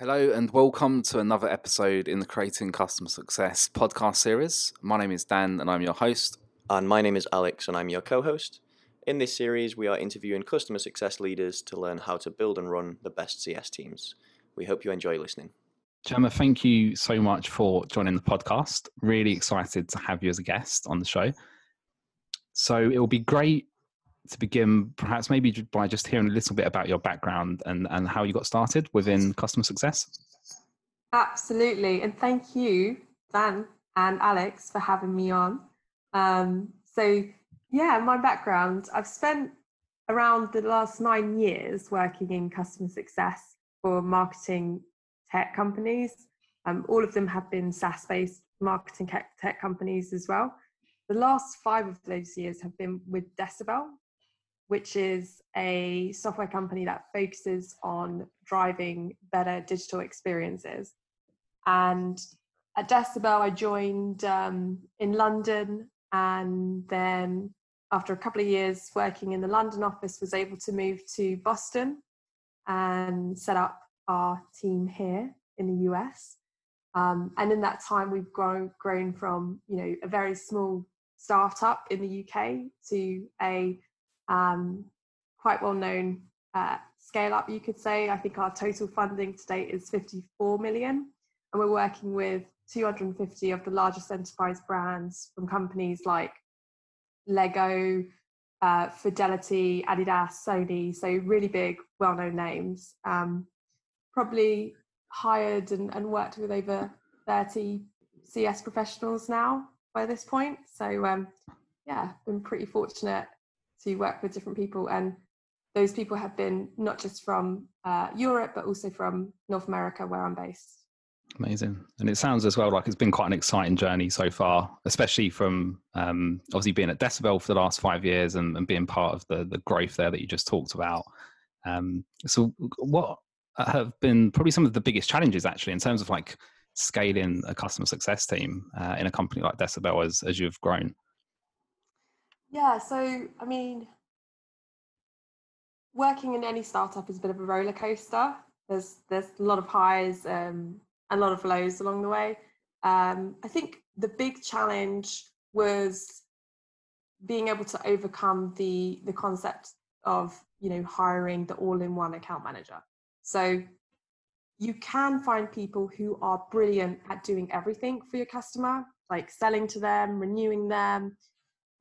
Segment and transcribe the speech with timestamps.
[0.00, 4.72] Hello, and welcome to another episode in the Creating Customer Success podcast series.
[4.80, 6.38] My name is Dan, and I'm your host.
[6.70, 8.60] And my name is Alex, and I'm your co host.
[9.06, 12.70] In this series, we are interviewing customer success leaders to learn how to build and
[12.70, 14.14] run the best CS teams.
[14.56, 15.50] We hope you enjoy listening.
[16.06, 18.88] Gemma, thank you so much for joining the podcast.
[19.02, 21.30] Really excited to have you as a guest on the show.
[22.54, 23.66] So it will be great
[24.28, 28.08] to begin, perhaps maybe by just hearing a little bit about your background and, and
[28.08, 30.08] how you got started within customer success.
[31.12, 32.02] Absolutely.
[32.02, 32.98] And thank you,
[33.32, 33.66] Dan
[33.96, 35.60] and Alex, for having me on.
[36.12, 37.24] Um, so,
[37.70, 39.50] yeah, my background I've spent
[40.08, 44.82] around the last nine years working in customer success for marketing
[45.30, 46.12] tech companies.
[46.66, 49.06] Um, all of them have been SaaS based marketing
[49.40, 50.54] tech companies as well.
[51.08, 53.86] The last five of those years have been with Decibel,
[54.70, 60.94] which is a software company that focuses on driving better digital experiences.
[61.66, 62.16] And
[62.76, 67.52] at Decibel, I joined um, in London, and then
[67.90, 71.36] after a couple of years working in the London office, was able to move to
[71.38, 72.00] Boston
[72.68, 76.36] and set up our team here in the US.
[76.94, 80.86] Um, and in that time, we've grown grown from you know a very small
[81.16, 83.80] startup in the UK to a
[84.30, 84.84] um,
[85.38, 86.22] quite well known
[86.54, 88.08] uh, scale up, you could say.
[88.08, 91.10] I think our total funding to date is 54 million,
[91.52, 96.32] and we're working with 250 of the largest enterprise brands from companies like
[97.26, 98.04] Lego,
[98.62, 102.94] uh, Fidelity, Adidas, Sony, so really big, well known names.
[103.04, 103.46] Um,
[104.12, 104.74] probably
[105.08, 106.90] hired and, and, worked with over
[107.26, 107.82] 30
[108.24, 110.58] CS professionals now by this point.
[110.72, 111.28] So, um,
[111.86, 113.26] yeah, been pretty fortunate
[113.84, 115.14] to work with different people and
[115.74, 120.24] those people have been not just from uh, Europe but also from North America where
[120.24, 120.80] I'm based.
[121.38, 124.68] Amazing, and it sounds as well like it's been quite an exciting journey so far,
[124.84, 128.84] especially from um, obviously being at Decibel for the last five years and, and, being
[128.84, 131.04] part of the the growth there that you just talked about.
[131.64, 133.18] Um, so, what
[133.58, 136.36] have been probably some of the biggest challenges actually in terms of like
[136.74, 140.94] scaling a customer success team uh, in a company like Decibel as as you've grown?
[142.50, 143.86] Yeah, so I mean,
[145.94, 148.34] working in any startup is a bit of a roller coaster.
[148.68, 150.80] There's there's a lot of highs um,
[151.10, 152.38] and a lot of lows along the way.
[152.82, 156.22] Um, I think the big challenge was
[157.26, 159.70] being able to overcome the the concept
[160.04, 162.82] of you know hiring the all-in-one account manager.
[163.22, 163.62] So
[164.58, 169.66] you can find people who are brilliant at doing everything for your customer, like selling
[169.68, 171.16] to them, renewing them,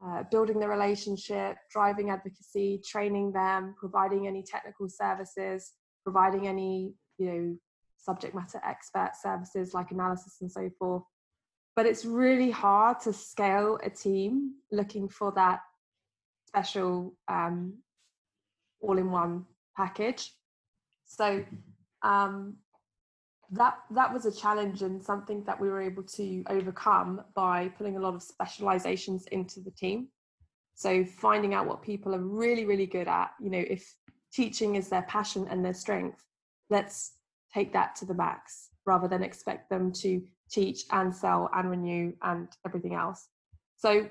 [0.06, 5.74] uh, building the relationship, driving advocacy, training them, providing any technical services,
[6.04, 7.58] providing any you know
[7.98, 11.04] subject matter expert services like analysis and so forth.
[11.76, 15.60] But it's really hard to scale a team looking for that
[16.48, 17.76] special um,
[18.82, 19.46] all-in-one
[19.78, 20.34] package.
[21.06, 21.44] So
[22.02, 22.58] um,
[23.52, 27.98] that that was a challenge and something that we were able to overcome by putting
[27.98, 30.08] a lot of specializations into the team.
[30.76, 33.96] So finding out what people are really really good at you know if
[34.32, 36.24] teaching is their passion and their strength
[36.70, 37.14] let's
[37.54, 40.22] take that to the max rather than expect them to
[40.52, 43.28] teach and sell and renew and everything else.
[43.78, 44.08] So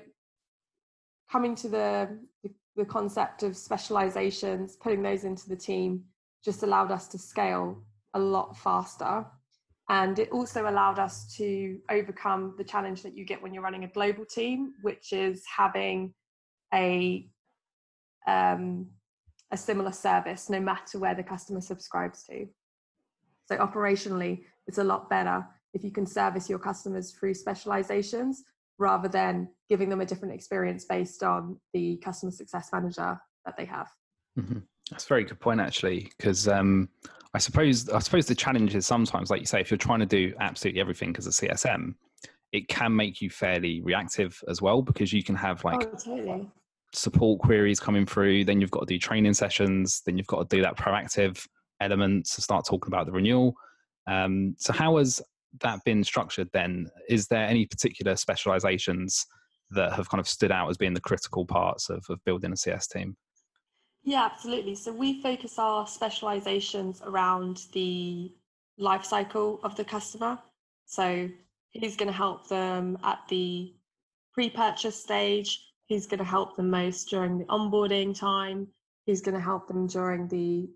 [1.31, 6.03] coming to the the, the concept of specializations putting those into the team
[6.43, 7.83] just allowed us to scale
[8.13, 9.25] a lot faster.
[9.89, 13.85] And it also allowed us to overcome the challenge that you get when you're running
[13.85, 16.13] a global team, which is having
[16.73, 17.27] a
[18.27, 18.87] um,
[19.51, 22.47] a similar service no matter where the customer subscribes to.
[23.47, 25.43] So operationally, it's a lot better
[25.73, 28.43] if you can service your customers through specializations
[28.77, 33.65] rather than giving them a different experience based on the customer success manager that they
[33.65, 33.89] have.
[34.39, 34.59] Mm-hmm.
[34.89, 36.89] That's a very good point, actually, because um,
[37.33, 40.05] I suppose I suppose the challenge is sometimes, like you say, if you're trying to
[40.05, 41.93] do absolutely everything as a CSM,
[42.51, 46.47] it can make you fairly reactive as well because you can have like oh, totally.
[46.93, 48.45] support queries coming through.
[48.45, 50.01] Then you've got to do training sessions.
[50.05, 51.45] Then you've got to do that proactive
[51.81, 53.55] element to start talking about the renewal.
[54.07, 55.21] Um, so how has
[55.61, 56.49] that been structured?
[56.51, 59.25] Then is there any particular specializations
[59.71, 62.57] that have kind of stood out as being the critical parts of, of building a
[62.57, 63.15] CS team?
[64.03, 64.75] Yeah, absolutely.
[64.75, 68.31] So we focus our specializations around the
[68.77, 70.39] life cycle of the customer.
[70.85, 71.29] So
[71.73, 73.73] who's going to help them at the
[74.33, 75.65] pre-purchase stage?
[75.89, 78.67] Who's going to help them most during the onboarding time?
[79.05, 80.69] Who's going to help them during the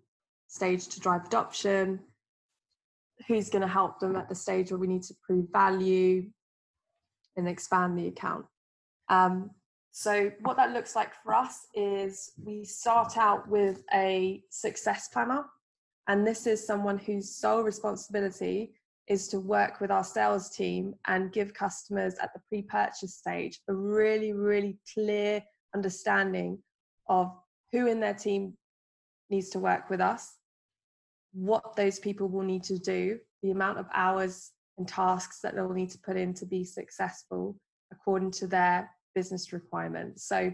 [0.48, 2.00] stage to drive adoption?
[3.28, 6.26] who's going to help them at the stage where we need to prove value
[7.36, 8.46] and expand the account.
[9.10, 9.52] Um,
[9.96, 15.46] so what that looks like for us is we start out with a success planner,
[16.08, 18.74] and this is someone whose sole responsibility
[19.08, 23.74] is to work with our sales team and give customers at the pre-purchase stage a
[23.74, 25.44] really, really clear
[25.76, 26.58] understanding
[27.08, 27.32] of
[27.72, 28.58] who in their team
[29.30, 30.38] needs to work with us,
[31.34, 35.70] what those people will need to do, the amount of hours and tasks that they'll
[35.70, 37.56] need to put in to be successful
[37.92, 40.28] according to their business requirements.
[40.28, 40.54] So,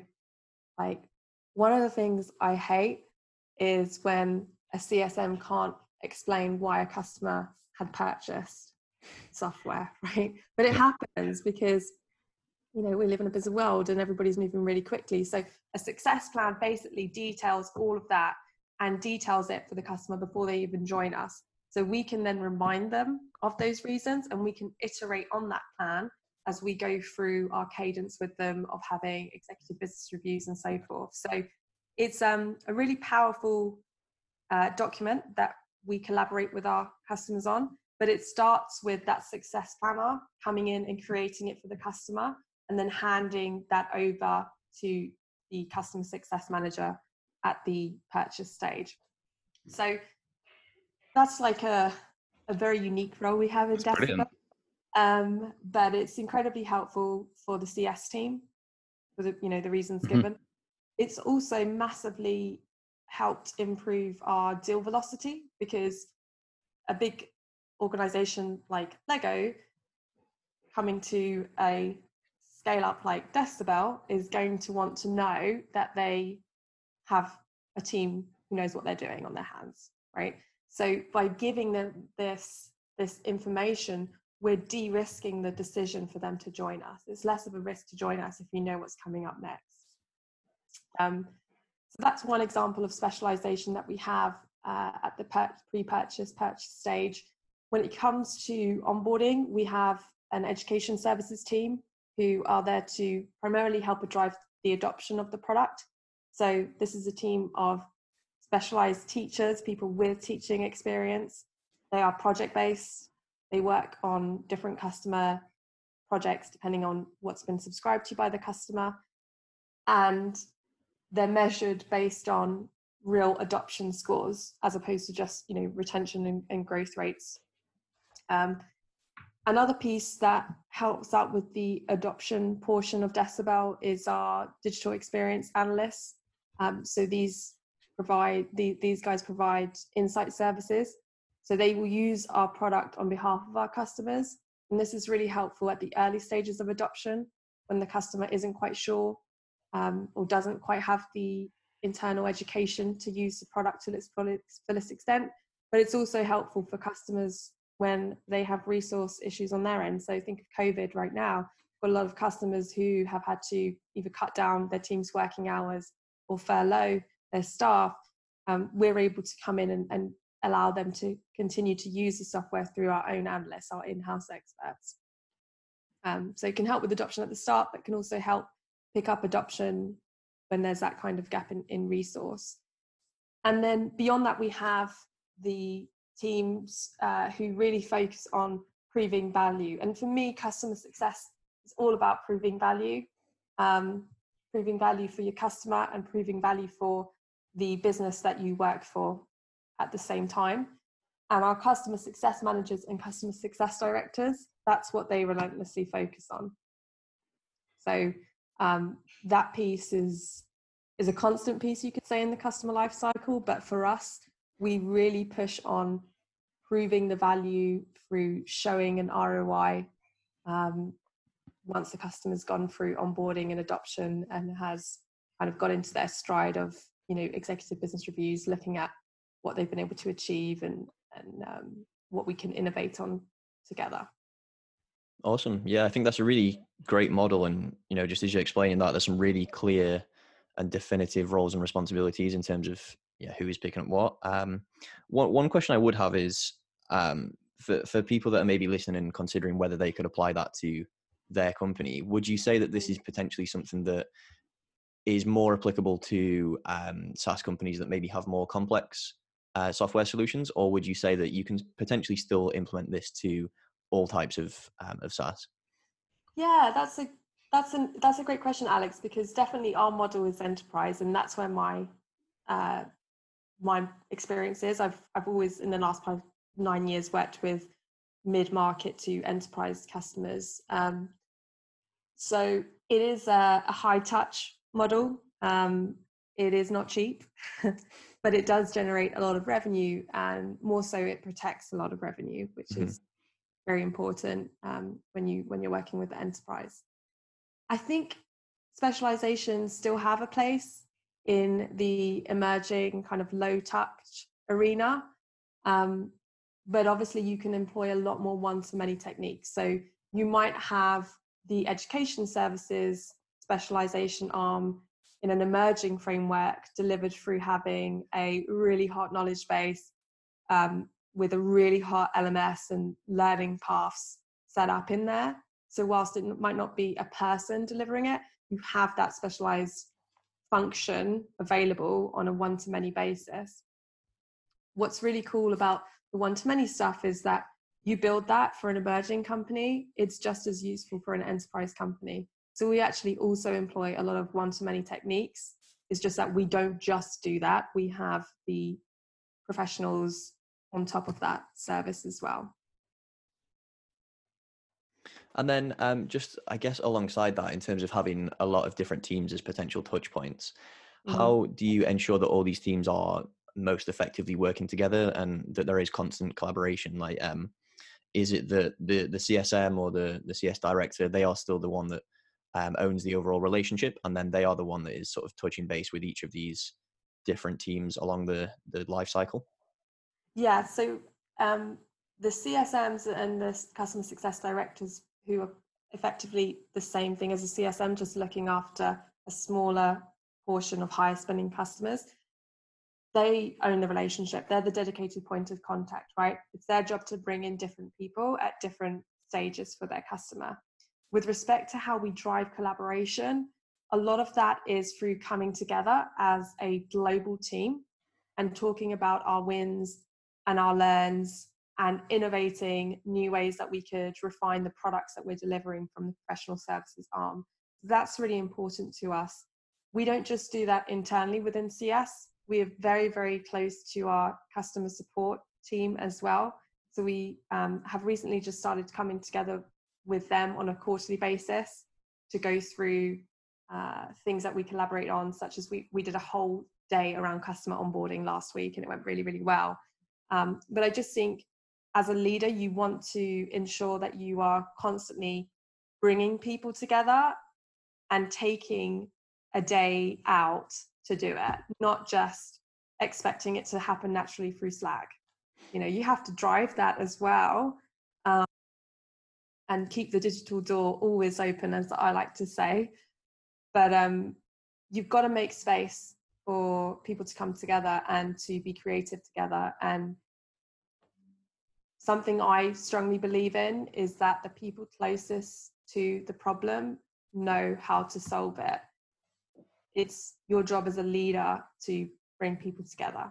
[0.77, 1.01] like,
[1.53, 3.01] one of the things I hate
[3.59, 8.73] is when a CSM can't explain why a customer had purchased
[9.31, 10.33] software, right?
[10.57, 11.91] But it happens because
[12.73, 15.23] you know we live in a busy world and everybody's moving really quickly.
[15.23, 15.43] So
[15.75, 18.35] a success plan basically details all of that
[18.79, 21.43] and details it for the customer before they even join us.
[21.71, 25.61] So we can then remind them of those reasons and we can iterate on that
[25.77, 26.09] plan
[26.47, 30.79] as we go through our cadence with them of having executive business reviews and so
[30.87, 31.11] forth.
[31.13, 31.43] So
[31.97, 33.79] it's um, a really powerful
[34.51, 35.55] uh, document that
[35.85, 37.69] we collaborate with our customers on,
[37.99, 42.35] but it starts with that success planner coming in and creating it for the customer
[42.69, 44.45] and then handing that over
[44.81, 45.09] to
[45.51, 46.97] the customer success manager
[47.43, 48.97] at the purchase stage.
[49.67, 49.97] So
[51.15, 51.91] that's like a,
[52.47, 54.25] a very unique role we have in Decibel.
[54.99, 58.41] Um, but it's incredibly helpful for the CS team
[59.15, 60.15] for the you know the reasons mm-hmm.
[60.15, 60.35] given.
[60.97, 62.61] It's also massively
[63.05, 66.07] helped improve our deal velocity because
[66.89, 67.27] a big
[67.79, 69.53] organization like Lego
[70.75, 71.97] coming to a
[72.43, 76.39] scale up like Decibel is going to want to know that they
[77.05, 77.37] have
[77.77, 80.35] a team who knows what they're doing on their hands, right?
[80.69, 84.09] So by giving them this this information,
[84.41, 87.01] we're de-risking the decision for them to join us.
[87.07, 89.63] It's less of a risk to join us if you know what's coming up next.
[90.99, 91.27] Um,
[91.89, 95.25] so that's one example of specialization that we have uh, at the
[95.71, 97.25] pre-purchase purchase stage.
[97.69, 101.79] When it comes to onboarding, we have an education services team
[102.17, 105.85] who are there to primarily help drive the adoption of the product.
[106.31, 107.81] So this is a team of
[108.41, 111.45] specialized teachers, people with teaching experience.
[111.91, 113.08] They are project based.
[113.51, 115.41] They work on different customer
[116.07, 118.95] projects depending on what's been subscribed to by the customer.
[119.87, 120.37] And
[121.11, 122.69] they're measured based on
[123.03, 127.39] real adoption scores as opposed to just you know retention and, and growth rates.
[128.29, 128.59] Um,
[129.47, 135.49] another piece that helps out with the adoption portion of Decibel is our digital experience
[135.55, 136.15] analysts.
[136.59, 137.55] Um, so these
[137.95, 140.95] provide the, these guys provide insight services
[141.49, 144.37] so they will use our product on behalf of our customers.
[144.69, 147.25] And this is really helpful at the early stages of adoption
[147.65, 149.17] when the customer isn't quite sure
[149.73, 151.49] um, or doesn't quite have the
[151.81, 155.31] internal education to use the product to its fullest extent.
[155.71, 157.49] But it's also helpful for customers
[157.79, 160.03] when they have resource issues on their end.
[160.03, 161.49] So think of COVID right now.
[161.81, 165.47] Got a lot of customers who have had to either cut down their team's working
[165.47, 165.93] hours
[166.27, 167.01] or furlough
[167.33, 167.95] their staff.
[168.45, 170.11] Um, we're able to come in and, and
[170.43, 174.95] allow them to continue to use the software through our own analysts, our in-house experts.
[176.05, 178.45] Um, so it can help with adoption at the start, but can also help
[178.93, 179.95] pick up adoption
[180.47, 182.57] when there's that kind of gap in, in resource.
[183.43, 184.91] And then beyond that, we have
[185.41, 185.87] the
[186.17, 188.61] teams uh, who really focus on
[188.91, 189.77] proving value.
[189.81, 191.29] And for me, customer success
[191.65, 193.03] is all about proving value,
[193.57, 194.05] um,
[194.51, 197.09] proving value for your customer and proving value for
[197.55, 199.21] the business that you work for
[199.79, 200.67] at the same time.
[201.31, 206.51] And our customer success managers and customer success directors, that's what they relentlessly focus on.
[207.79, 208.13] So
[208.59, 210.43] um, that piece is
[210.97, 213.39] is a constant piece you could say in the customer life cycle.
[213.39, 214.19] But for us,
[214.57, 216.01] we really push on
[216.67, 219.85] proving the value through showing an ROI
[220.45, 220.93] um,
[221.65, 224.99] once the customer's gone through onboarding and adoption and has
[225.39, 226.75] kind of got into their stride of
[227.07, 228.89] you know executive business reviews, looking at
[229.41, 233.21] what they've been able to achieve and and um, what we can innovate on
[233.67, 234.07] together.
[235.23, 235.61] Awesome.
[235.65, 238.77] Yeah i think that's a really great model and you know just as you're explaining
[238.79, 240.03] that there's some really clear
[240.57, 242.81] and definitive roles and responsibilities in terms of
[243.19, 244.15] yeah who is picking up what.
[244.23, 244.61] Um
[245.09, 246.53] one, one question i would have is
[246.89, 250.53] um for, for people that are maybe listening and considering whether they could apply that
[250.61, 250.85] to
[251.29, 254.07] their company would you say that this is potentially something that
[255.05, 259.15] is more applicable to um, SaaS companies that maybe have more complex
[259.59, 263.49] uh, software solutions, or would you say that you can potentially still implement this to
[263.91, 265.47] all types of um, of SaaS?
[266.37, 267.07] Yeah, that's a
[267.51, 269.01] that's a that's a great question, Alex.
[269.01, 271.85] Because definitely our model is enterprise, and that's where my
[272.47, 272.85] uh,
[273.61, 274.79] my experience is.
[274.79, 276.21] I've I've always in the last five,
[276.55, 277.67] nine years worked with
[278.23, 280.61] mid market to enterprise customers.
[280.69, 281.09] Um,
[282.15, 285.21] so it is a, a high touch model.
[285.41, 285.95] Um,
[286.37, 287.25] it is not cheap,
[288.23, 291.93] but it does generate a lot of revenue, and more so, it protects a lot
[291.93, 292.85] of revenue, which mm-hmm.
[292.85, 293.01] is
[293.65, 296.83] very important um, when you when you're working with the enterprise.
[297.69, 298.17] I think
[298.75, 300.85] specializations still have a place
[301.25, 305.03] in the emerging kind of low touch arena.
[305.65, 306.11] Um,
[306.65, 309.53] but obviously, you can employ a lot more one to many techniques.
[309.53, 309.79] So
[310.13, 311.09] you might have
[311.47, 314.81] the education services specialization arm
[315.23, 319.91] in an emerging framework delivered through having a really hot knowledge base
[320.49, 325.35] um, with a really hot LMS and learning paths set up in there.
[325.67, 329.87] So whilst it might not be a person delivering it, you have that specialized
[330.49, 333.63] function available on a one to many basis.
[334.73, 337.43] What's really cool about the one to many stuff is that
[337.83, 342.27] you build that for an emerging company, it's just as useful for an enterprise company.
[342.59, 345.53] So we actually also employ a lot of one to many techniques.
[345.89, 348.77] It's just that we don't just do that, we have the
[349.45, 350.33] professionals
[350.73, 352.53] on top of that service as well.
[355.35, 358.75] And then, um, just I guess alongside that, in terms of having a lot of
[358.75, 360.51] different teams as potential touch points,
[361.07, 361.17] mm-hmm.
[361.17, 363.23] how do you ensure that all these teams are
[363.55, 366.99] most effectively working together and that there is constant collaboration?
[366.99, 367.51] Like, um,
[368.13, 371.69] is it that the the CSM or the the CS director they are still the
[371.69, 372.03] one that
[372.55, 375.35] um, owns the overall relationship, and then they are the one that is sort of
[375.35, 376.73] touching base with each of these
[377.25, 379.45] different teams along the the life cycle?
[380.35, 380.63] Yeah.
[380.63, 380.99] So
[381.39, 381.77] um,
[382.19, 385.53] the CSMs and the customer success directors who are
[385.91, 390.01] effectively the same thing as a CSM, just looking after a smaller
[390.45, 392.03] portion of higher spending customers.
[393.15, 394.47] They own the relationship.
[394.47, 396.37] They're the dedicated point of contact, right?
[396.53, 400.57] It's their job to bring in different people at different stages for their customer.
[401.11, 403.49] With respect to how we drive collaboration,
[403.91, 407.81] a lot of that is through coming together as a global team
[408.37, 410.05] and talking about our wins
[410.45, 411.47] and our learns
[411.79, 416.13] and innovating new ways that we could refine the products that we're delivering from the
[416.13, 417.45] professional services arm.
[417.83, 419.45] That's really important to us.
[419.93, 424.37] We don't just do that internally within CS, we are very, very close to our
[424.53, 426.53] customer support team as well.
[426.91, 429.63] So we um, have recently just started coming together
[430.09, 431.85] with them on a quarterly basis
[432.31, 433.19] to go through
[433.73, 437.41] uh, things that we collaborate on, such as we, we did a whole day around
[437.41, 439.79] customer onboarding last week and it went really, really well.
[440.31, 441.43] Um, but I just think
[441.95, 445.49] as a leader, you want to ensure that you are constantly
[446.01, 447.33] bringing people together
[448.11, 449.07] and taking
[449.53, 450.73] a day out
[451.05, 452.59] to do it, not just
[453.01, 455.09] expecting it to happen naturally through Slack.
[455.73, 457.77] You know, you have to drive that as well
[459.69, 462.91] and keep the digital door always open, as I like to say.
[463.73, 464.35] But um,
[464.89, 469.73] you've got to make space for people to come together and to be creative together
[469.81, 470.15] and
[471.99, 476.97] something I strongly believe in is that the people closest to the problem
[477.33, 478.79] know how to solve it.
[479.93, 482.07] It's your job as a leader to
[482.39, 483.25] bring people together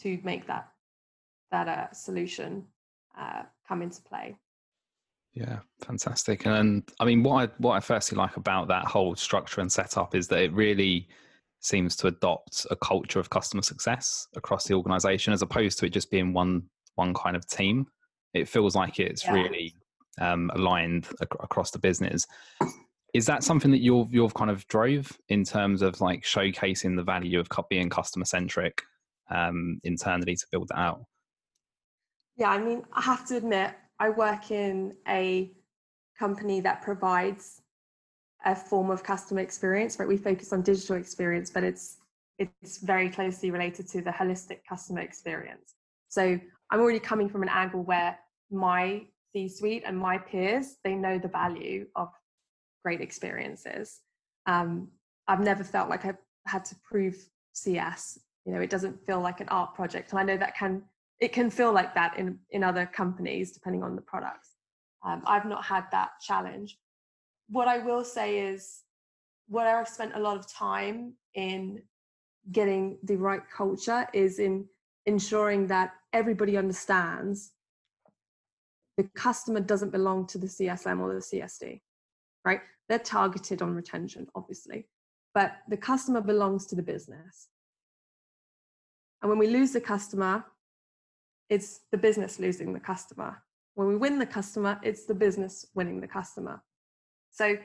[0.00, 0.68] to make that
[1.52, 2.64] that uh, solution
[3.18, 4.36] uh, come into play.
[5.32, 6.46] Yeah, fantastic.
[6.46, 10.14] And I mean, what I what I firstly like about that whole structure and setup
[10.14, 11.08] is that it really
[11.60, 15.90] seems to adopt a culture of customer success across the organization, as opposed to it
[15.90, 16.64] just being one
[16.96, 17.86] one kind of team.
[18.34, 19.32] It feels like it's yeah.
[19.32, 19.74] really
[20.20, 22.26] um, aligned ac- across the business.
[23.14, 27.02] Is that something that you've you've kind of drove in terms of like showcasing the
[27.02, 28.82] value of being customer centric
[29.30, 31.04] um, internally to build that out?
[32.36, 35.52] Yeah, I mean, I have to admit, I work in a
[36.18, 37.62] company that provides
[38.44, 39.98] a form of customer experience.
[39.98, 41.98] Right, we focus on digital experience, but it's
[42.38, 45.74] it's very closely related to the holistic customer experience.
[46.08, 46.40] So
[46.70, 48.18] I'm already coming from an angle where
[48.50, 49.02] my
[49.32, 52.08] C suite and my peers, they know the value of
[52.82, 54.00] great experiences.
[54.46, 54.88] Um,
[55.28, 56.16] I've never felt like I've
[56.46, 57.16] had to prove
[57.52, 58.18] CS.
[58.46, 60.10] You know, it doesn't feel like an art project.
[60.10, 60.82] And I know that can,
[61.20, 64.56] it can feel like that in, in other companies, depending on the products.
[65.04, 66.78] Um, I've not had that challenge.
[67.48, 68.82] What I will say is,
[69.48, 71.82] where I've spent a lot of time in
[72.52, 74.66] getting the right culture is in
[75.06, 77.52] ensuring that everybody understands
[78.96, 81.80] the customer doesn't belong to the CSM or the CSD,
[82.44, 82.60] right?
[82.88, 84.88] They're targeted on retention, obviously,
[85.34, 87.48] but the customer belongs to the business.
[89.22, 90.44] And when we lose the customer,
[91.50, 93.42] it's the business losing the customer.
[93.74, 96.62] When we win the customer, it's the business winning the customer.
[97.32, 97.56] So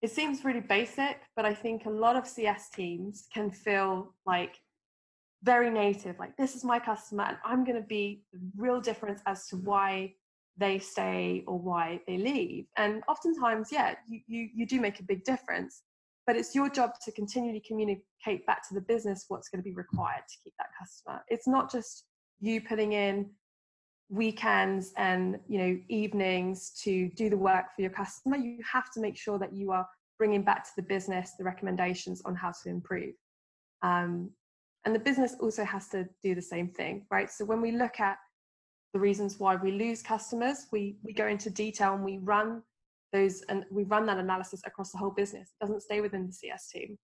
[0.00, 4.56] it seems really basic, but I think a lot of CS teams can feel like
[5.42, 9.20] very native, like this is my customer and I'm going to be the real difference
[9.26, 9.64] as to mm.
[9.64, 10.14] why
[10.56, 12.66] they stay or why they leave.
[12.76, 15.82] And oftentimes, yeah, you, you, you do make a big difference,
[16.26, 19.74] but it's your job to continually communicate back to the business what's going to be
[19.74, 21.24] required to keep that customer.
[21.28, 22.04] It's not just
[22.42, 23.30] you putting in
[24.10, 29.00] weekends and you know evenings to do the work for your customer you have to
[29.00, 29.86] make sure that you are
[30.18, 33.14] bringing back to the business the recommendations on how to improve.
[33.82, 34.30] Um,
[34.84, 37.30] and the business also has to do the same thing right?
[37.30, 38.18] So when we look at
[38.92, 42.62] the reasons why we lose customers we we go into detail and we run
[43.12, 45.50] those and we run that analysis across the whole business.
[45.52, 46.98] It doesn't stay within the cs team.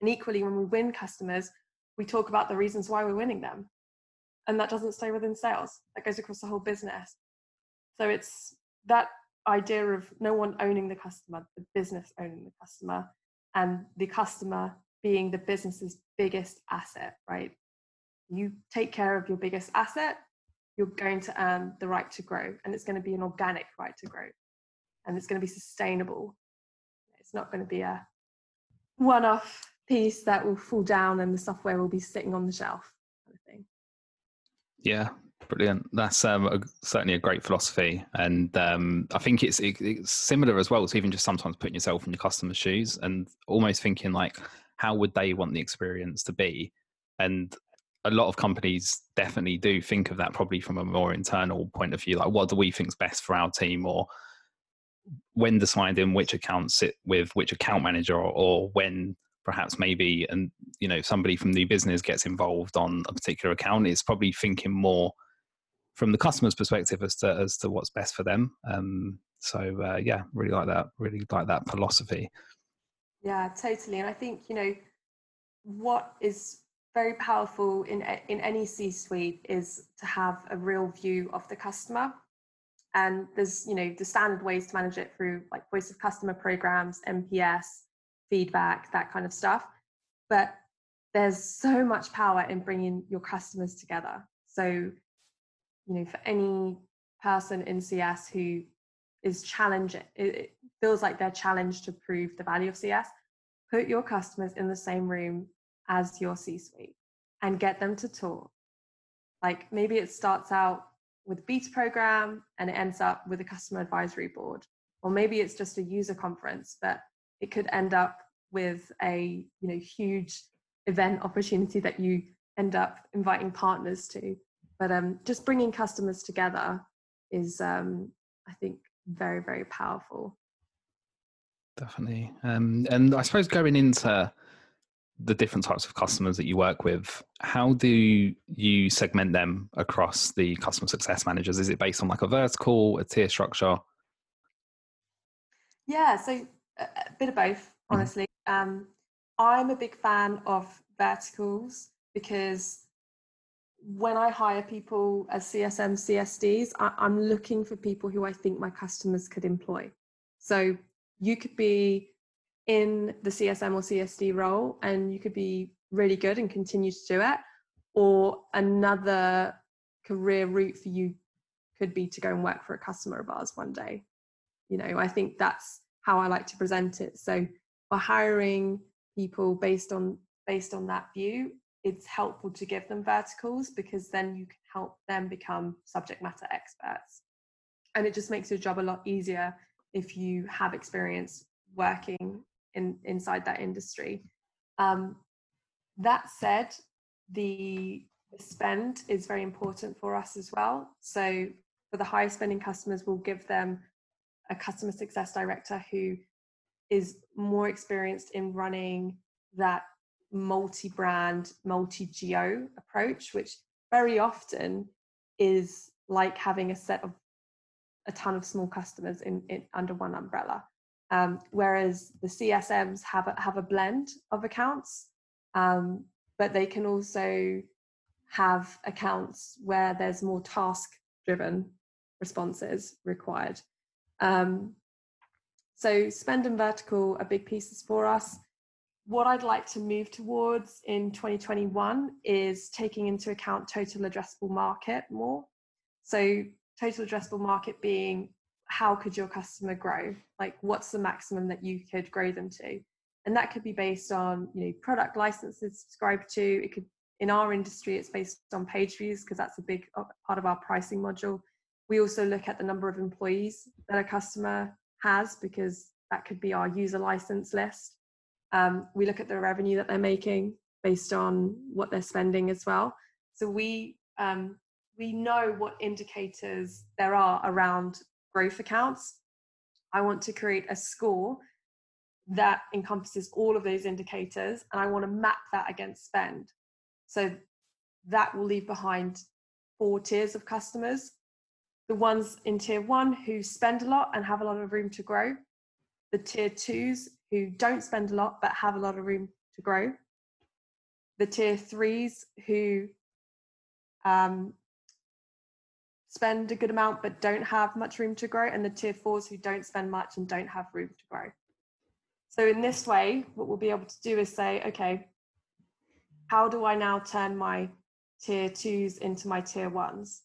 [0.00, 1.50] And equally when we win customers
[1.98, 3.68] we talk about the reasons why we're winning them
[4.48, 5.80] and that doesn't stay within sales.
[5.94, 7.14] That goes across the whole business.
[8.00, 9.08] So it's that
[9.46, 13.06] idea of no one owning the customer the business owning the customer
[13.54, 17.52] and the customer being the business's biggest asset right?
[18.30, 20.18] You take care of your biggest asset
[20.76, 23.66] you're going to earn the right to grow and it's going to be an organic
[23.78, 24.28] right to grow
[25.06, 26.36] and it's going to be sustainable.
[27.18, 28.06] It's not going to be a
[28.96, 32.92] one-off piece that will fall down and the software will be sitting on the shelf
[34.82, 35.08] yeah,
[35.48, 35.86] brilliant.
[35.92, 40.58] That's um, a, certainly a great philosophy, and um, I think it's, it, it's similar
[40.58, 44.12] as well to even just sometimes putting yourself in your customer's shoes and almost thinking
[44.12, 44.36] like,
[44.76, 46.72] how would they want the experience to be?
[47.18, 47.54] And
[48.04, 51.92] a lot of companies definitely do think of that probably from a more internal point
[51.92, 54.06] of view, like what do we think's best for our team, or
[55.34, 59.16] when deciding which accounts sit with which account manager, or, or when
[59.48, 63.86] perhaps maybe and you know somebody from new business gets involved on a particular account
[63.86, 65.10] it's probably thinking more
[65.94, 68.52] from the customer's perspective as to as to what's best for them.
[68.70, 72.30] Um, so uh, yeah really like that really like that philosophy.
[73.22, 74.74] Yeah totally and i think you know
[75.64, 76.58] what is
[76.94, 81.56] very powerful in in any c suite is to have a real view of the
[81.56, 82.12] customer.
[82.94, 86.34] And there's you know the standard ways to manage it through like voice of customer
[86.34, 87.87] programs nps
[88.30, 89.64] feedback, that kind of stuff.
[90.30, 90.54] But
[91.14, 94.22] there's so much power in bringing your customers together.
[94.46, 96.78] So, you know, for any
[97.22, 98.62] person in CS who
[99.22, 103.08] is challenging, it feels like they're challenged to prove the value of CS,
[103.70, 105.46] put your customers in the same room
[105.88, 106.94] as your C suite
[107.42, 108.50] and get them to talk.
[109.42, 110.84] Like maybe it starts out
[111.26, 114.64] with a beta program and it ends up with a customer advisory board,
[115.02, 117.00] or maybe it's just a user conference, but
[117.40, 118.18] it could end up
[118.52, 120.42] with a you know huge
[120.86, 122.22] event opportunity that you
[122.58, 124.36] end up inviting partners to.
[124.78, 126.80] But um, just bringing customers together
[127.30, 128.10] is um,
[128.48, 130.36] i think very very powerful.
[131.76, 132.32] Definitely.
[132.42, 134.32] Um, and i suppose going into
[135.20, 140.30] the different types of customers that you work with how do you segment them across
[140.32, 141.58] the customer success managers?
[141.58, 143.76] Is it based on like a vertical a tier structure?
[145.86, 146.46] Yeah so
[146.78, 147.94] a bit of both, mm-hmm.
[147.94, 148.26] honestly.
[148.46, 148.86] Um,
[149.38, 150.66] I'm a big fan of
[150.98, 152.80] verticals because
[153.80, 158.58] when I hire people as CSM, CSDs, I, I'm looking for people who I think
[158.58, 159.90] my customers could employ.
[160.38, 160.76] So
[161.20, 162.10] you could be
[162.66, 167.06] in the CSM or CSD role and you could be really good and continue to
[167.08, 167.38] do it,
[167.94, 169.54] or another
[170.06, 171.14] career route for you
[171.78, 174.04] could be to go and work for a customer of ours one day.
[174.68, 177.18] You know, I think that's how I like to present it.
[177.18, 177.46] So
[177.90, 178.80] by hiring
[179.14, 180.16] people based on
[180.46, 181.52] based on that view,
[181.84, 186.46] it's helpful to give them verticals because then you can help them become subject matter
[186.50, 187.20] experts.
[187.94, 189.54] And it just makes your job a lot easier
[189.92, 191.44] if you have experience
[191.76, 192.40] working
[192.72, 194.22] in inside that industry.
[194.78, 195.16] Um,
[195.98, 196.68] that said,
[197.32, 198.06] the
[198.40, 200.88] spend is very important for us as well.
[201.00, 201.48] So
[201.90, 203.80] for the high spending customers, we'll give them
[204.50, 206.16] a customer success director who
[206.90, 209.16] is more experienced in running
[209.56, 209.82] that
[210.32, 213.56] multi brand, multi geo approach, which
[213.90, 214.86] very often
[215.38, 217.12] is like having a set of
[218.06, 220.64] a ton of small customers in, in under one umbrella.
[221.10, 225.08] Um, whereas the CSMs have a, have a blend of accounts,
[225.54, 226.04] um,
[226.38, 227.62] but they can also
[228.30, 230.90] have accounts where there's more task
[231.26, 231.64] driven
[232.20, 233.60] responses required.
[234.20, 234.74] Um,
[235.76, 238.36] so spend and vertical are big pieces for us.
[239.06, 245.04] What I'd like to move towards in 2021 is taking into account total addressable market
[245.10, 245.44] more.
[246.02, 246.44] So
[246.80, 248.30] total addressable market being
[248.68, 250.14] how could your customer grow?
[250.38, 252.80] Like what's the maximum that you could grow them to?
[253.24, 256.64] And that could be based on, you know, product licenses subscribed to.
[256.64, 256.84] It could
[257.20, 259.86] in our industry it's based on page views because that's a big
[260.26, 261.40] part of our pricing module.
[261.88, 266.40] We also look at the number of employees that a customer has because that could
[266.40, 267.96] be our user license list.
[268.52, 272.64] Um, we look at the revenue that they're making based on what they're spending as
[272.66, 272.94] well.
[273.34, 274.56] So we um,
[274.98, 278.00] we know what indicators there are around
[278.34, 279.20] growth accounts.
[279.92, 281.38] I want to create a score
[282.28, 286.52] that encompasses all of those indicators and I want to map that against spend.
[287.06, 287.30] So
[288.08, 289.20] that will leave behind
[289.78, 291.12] four tiers of customers.
[291.88, 294.90] The ones in tier one who spend a lot and have a lot of room
[294.90, 295.34] to grow.
[296.12, 299.62] The tier twos who don't spend a lot but have a lot of room to
[299.62, 299.92] grow.
[301.18, 302.88] The tier threes who
[304.04, 304.52] um,
[306.08, 309.26] spend a good amount but don't have much room to grow, and the tier fours
[309.26, 311.30] who don't spend much and don't have room to grow.
[312.30, 315.08] So, in this way, what we'll be able to do is say, okay,
[316.28, 317.68] how do I now turn my
[318.20, 320.22] tier twos into my tier ones?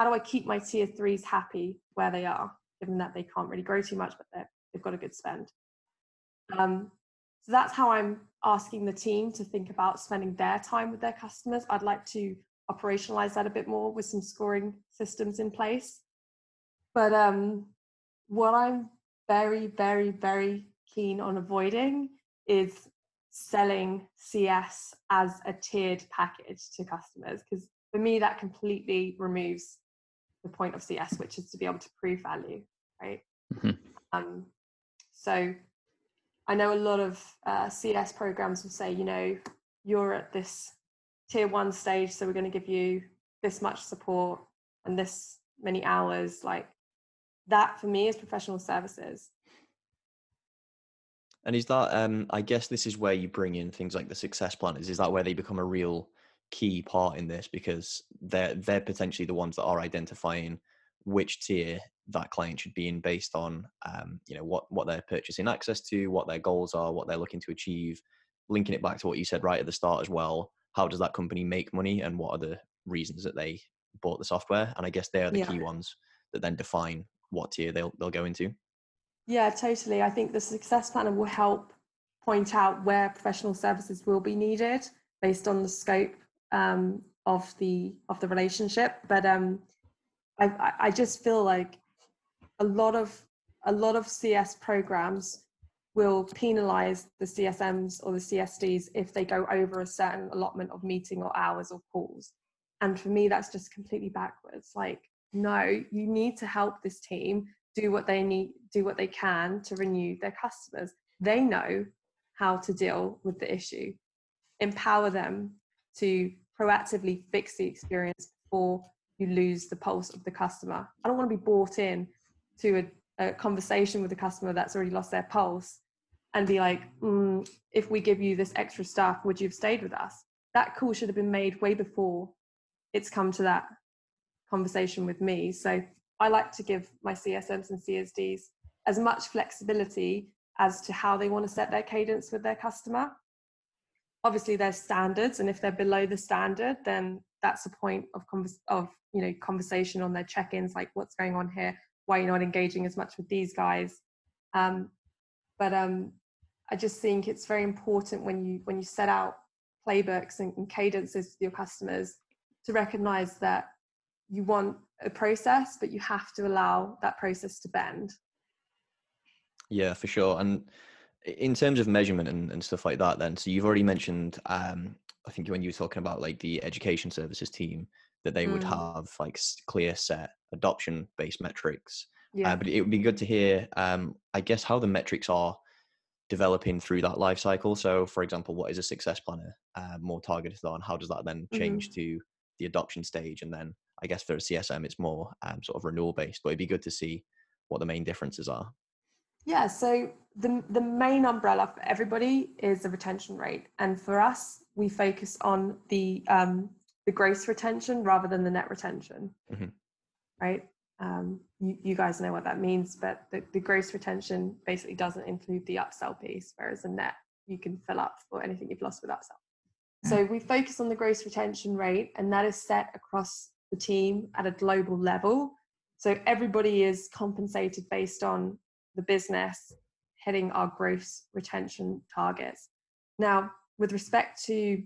[0.00, 3.50] How do I keep my tier threes happy where they are, given that they can't
[3.50, 5.52] really grow too much, but they've got a good spend?
[6.58, 6.90] Um,
[7.42, 11.12] so that's how I'm asking the team to think about spending their time with their
[11.12, 11.64] customers.
[11.68, 12.34] I'd like to
[12.70, 16.00] operationalize that a bit more with some scoring systems in place.
[16.94, 17.66] But um,
[18.28, 18.88] what I'm
[19.28, 22.08] very, very, very keen on avoiding
[22.46, 22.88] is
[23.28, 29.76] selling CS as a tiered package to customers because for me that completely removes
[30.42, 32.62] the point of CS, which is to be able to prove value,
[33.00, 33.20] right?
[33.54, 33.70] Mm-hmm.
[34.12, 34.46] Um,
[35.12, 35.54] so
[36.48, 39.36] I know a lot of uh, CS programs will say, you know,
[39.84, 40.72] you're at this
[41.30, 43.02] tier one stage, so we're going to give you
[43.42, 44.40] this much support
[44.84, 46.42] and this many hours.
[46.42, 46.68] Like
[47.48, 49.30] that for me is professional services.
[51.44, 54.14] And is that, um, I guess this is where you bring in things like the
[54.14, 54.90] success planners.
[54.90, 56.08] Is that where they become a real
[56.50, 60.58] key part in this because they're they're potentially the ones that are identifying
[61.04, 65.04] which tier that client should be in based on um, you know what what they're
[65.08, 68.00] purchasing access to, what their goals are, what they're looking to achieve.
[68.48, 70.98] Linking it back to what you said right at the start as well, how does
[70.98, 73.60] that company make money and what are the reasons that they
[74.02, 74.72] bought the software?
[74.76, 75.46] And I guess they are the yeah.
[75.46, 75.94] key ones
[76.32, 78.52] that then define what tier they'll they'll go into.
[79.26, 80.02] Yeah, totally.
[80.02, 81.72] I think the success planner will help
[82.24, 84.86] point out where professional services will be needed
[85.22, 86.14] based on the scope
[86.52, 88.96] um, of the of the relationship.
[89.08, 89.60] But um,
[90.38, 91.78] I, I just feel like
[92.58, 93.20] a lot of
[93.66, 95.44] a lot of CS programs
[95.94, 100.84] will penalize the CSMs or the CSDs if they go over a certain allotment of
[100.84, 102.32] meeting or hours or calls.
[102.80, 104.70] And for me, that's just completely backwards.
[104.74, 105.00] Like,
[105.32, 109.62] no, you need to help this team do what they need, do what they can
[109.62, 110.92] to renew their customers.
[111.20, 111.84] They know
[112.34, 113.92] how to deal with the issue.
[114.60, 115.52] Empower them
[115.98, 118.84] to proactively fix the experience before
[119.18, 120.88] you lose the pulse of the customer.
[121.04, 122.08] I don't want to be brought in
[122.60, 122.86] to
[123.18, 125.78] a, a conversation with a customer that's already lost their pulse
[126.34, 129.82] and be like, mm, if we give you this extra stuff, would you have stayed
[129.82, 130.24] with us?
[130.54, 132.30] That call should have been made way before
[132.92, 133.64] it's come to that
[134.48, 135.52] conversation with me.
[135.52, 135.82] So
[136.18, 138.42] I like to give my CSMs and CSDs
[138.86, 143.12] as much flexibility as to how they want to set their cadence with their customer.
[144.24, 148.60] Obviously, there's standards, and if they're below the standard, then that's a point of convers-
[148.68, 152.42] of you know conversation on their check-ins, like what's going on here, why you're not
[152.42, 154.00] engaging as much with these guys.
[154.54, 154.90] Um,
[155.58, 156.12] but um,
[156.70, 159.36] I just think it's very important when you when you set out
[159.86, 162.14] playbooks and, and cadences with your customers
[162.66, 163.64] to recognize that
[164.28, 168.12] you want a process, but you have to allow that process to bend.
[169.70, 170.40] Yeah, for sure.
[170.40, 170.64] And
[171.26, 174.94] in terms of measurement and, and stuff like that, then, so you've already mentioned, um,
[175.26, 177.86] I think when you were talking about like the education services team,
[178.24, 178.52] that they mm.
[178.52, 182.06] would have like clear set adoption based metrics.
[182.34, 182.52] Uh, yeah.
[182.52, 185.56] Uh, but it would be good to hear, um, I guess, how the metrics are
[186.28, 187.74] developing through that life cycle.
[187.74, 190.80] So, for example, what is a success planner uh, more targeted on?
[190.80, 192.00] How does that then change mm-hmm.
[192.00, 192.20] to
[192.58, 193.42] the adoption stage?
[193.42, 196.50] And then I guess for a CSM, it's more um, sort of renewal based, but
[196.50, 197.24] it'd be good to see
[197.68, 198.70] what the main differences are.
[199.46, 203.66] Yeah, so the, the main umbrella for everybody is the retention rate.
[203.78, 206.70] And for us, we focus on the, um,
[207.06, 209.66] the gross retention rather than the net retention, mm-hmm.
[210.40, 210.64] right?
[211.00, 215.26] Um, you, you, guys know what that means, but the, the gross retention basically doesn't
[215.26, 217.14] include the upsell piece, whereas the net
[217.46, 219.40] you can fill up for anything you've lost with upsell.
[220.04, 224.28] So we focus on the gross retention rate, and that is set across the team
[224.34, 225.52] at a global level.
[225.98, 228.56] So everybody is compensated based on
[228.96, 229.72] the business
[230.24, 232.68] hitting our gross retention targets.
[233.18, 234.82] Now, with respect to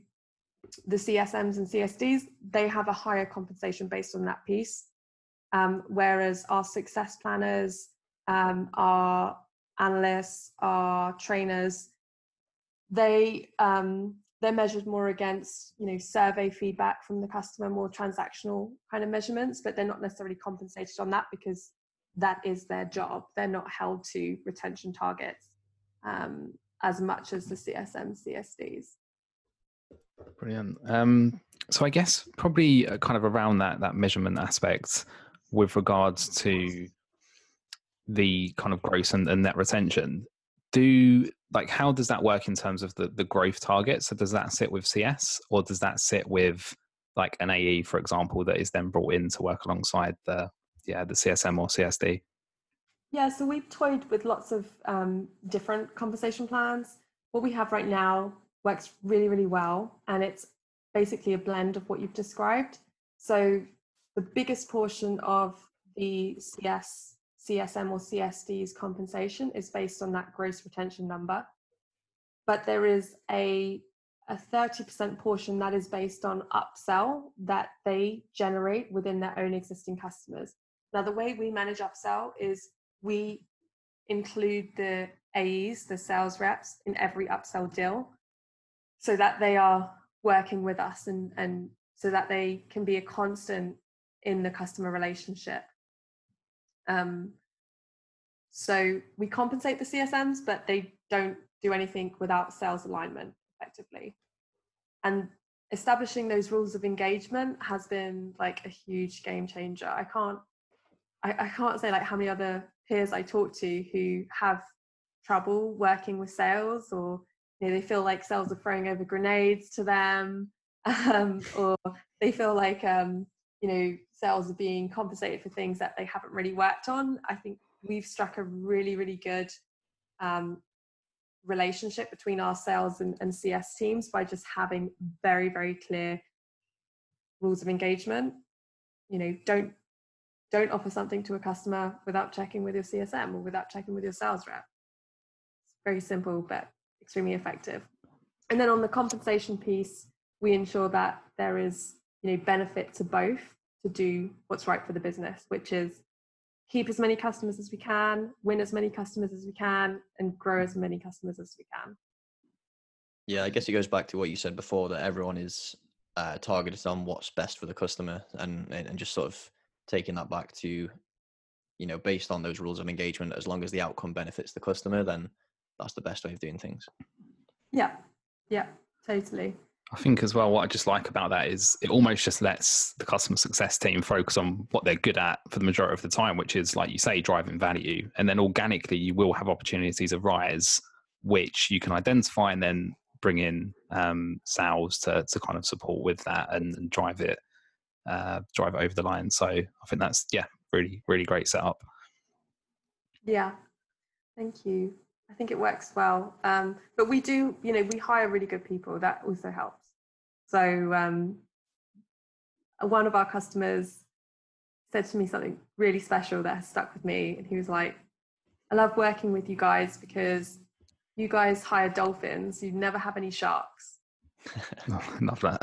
[0.87, 4.87] the CSMs and CSDs, they have a higher compensation based on that piece.
[5.53, 7.89] Um, whereas our success planners,
[8.29, 9.37] um, our
[9.79, 11.91] analysts, our trainers,
[12.91, 18.71] they um, they're measured more against you know survey feedback from the customer more transactional
[18.91, 21.71] kind of measurements but they're not necessarily compensated on that because
[22.17, 23.25] that is their job.
[23.37, 25.49] They're not held to retention targets
[26.05, 28.87] um, as much as the csm csds
[30.39, 30.79] brilliant.
[30.87, 35.07] Um, so i guess probably uh, kind of around that that measurement aspect
[35.51, 36.87] with regards to
[38.09, 40.27] the kind of gross and, and net retention
[40.73, 44.03] do like how does that work in terms of the the growth target?
[44.03, 46.75] So does that sit with cs or does that sit with
[47.17, 50.51] like an ae for example that is then brought in to work alongside the
[50.87, 52.21] yeah the csm or csd
[53.13, 56.97] yeah so we've toyed with lots of um, different compensation plans
[57.33, 58.33] what we have right now
[58.65, 60.47] works really really well and it's
[60.93, 62.79] basically a blend of what you've described
[63.19, 63.61] so
[64.17, 65.61] the biggest portion of
[65.97, 67.15] the cs
[67.49, 71.47] CSM or CSD's compensation is based on that gross retention number.
[72.47, 73.83] But there is a,
[74.29, 79.97] a 30% portion that is based on upsell that they generate within their own existing
[79.99, 80.55] customers.
[80.95, 82.69] Now, the way we manage upsell is
[83.03, 83.43] we
[84.09, 88.09] include the AEs, the sales reps, in every upsell deal
[89.01, 89.91] so that they are
[90.23, 93.75] working with us and, and so that they can be a constant
[94.23, 95.65] in the customer relationship.
[96.87, 97.33] Um,
[98.53, 104.15] so we compensate the CSMs, but they don't do anything without sales alignment effectively.
[105.03, 105.29] And
[105.73, 109.89] establishing those rules of engagement has been like a huge game changer.
[109.89, 110.39] I can't
[111.25, 114.63] I, I can't say like how many other peers I talk to who have
[115.25, 117.23] trouble working with sales or
[117.61, 120.51] you know, they feel like sales are throwing over grenades to them
[120.85, 121.77] um, or
[122.21, 123.27] they feel like um,
[123.63, 127.19] you know sales are being compensated for things that they haven't really worked on.
[127.29, 129.51] I think we've struck a really really good
[130.21, 130.59] um,
[131.47, 134.91] relationship between our sales and, and cs teams by just having
[135.23, 136.21] very very clear
[137.41, 138.35] rules of engagement.
[139.09, 139.73] You know don't
[140.55, 144.05] don't offer something to a customer without checking with your csm or without checking with
[144.05, 144.65] your sales rep
[145.75, 146.69] it's very simple but
[147.03, 147.83] extremely effective
[148.51, 150.07] and then on the compensation piece
[150.41, 153.41] we ensure that there is you know benefit to both
[153.85, 156.03] to do what's right for the business, which is
[156.71, 160.39] keep as many customers as we can, win as many customers as we can, and
[160.39, 161.97] grow as many customers as we can.
[163.27, 165.75] Yeah, I guess it goes back to what you said before that everyone is
[166.17, 169.51] uh, targeted on what's best for the customer, and and just sort of
[169.87, 170.89] taking that back to,
[171.79, 173.33] you know, based on those rules of engagement.
[173.37, 175.29] As long as the outcome benefits the customer, then
[175.79, 176.87] that's the best way of doing things.
[177.73, 177.93] Yeah,
[178.49, 178.67] yeah,
[179.07, 179.55] totally.
[179.93, 182.95] I think as well, what I just like about that is it almost just lets
[182.95, 186.09] the customer success team focus on what they're good at for the majority of the
[186.09, 188.09] time, which is, like you say, driving value.
[188.17, 190.81] And then organically, you will have opportunities arise
[191.25, 196.05] which you can identify and then bring in um, sales to, to kind of support
[196.05, 197.39] with that and, and drive it
[198.09, 199.31] uh, drive over the line.
[199.31, 201.79] So I think that's yeah, really really great setup.
[203.25, 203.53] Yeah,
[204.37, 204.95] thank you.
[205.31, 206.35] I think it works well.
[206.45, 208.99] Um, but we do, you know, we hire really good people.
[208.99, 209.81] That also helps.
[210.47, 211.37] So um,
[212.81, 214.05] one of our customers
[214.93, 217.97] said to me something really special that has stuck with me, and he was like,
[218.71, 220.59] "I love working with you guys because
[221.17, 222.63] you guys hire dolphins.
[222.63, 223.99] You never have any sharks."
[224.91, 225.59] oh, love that.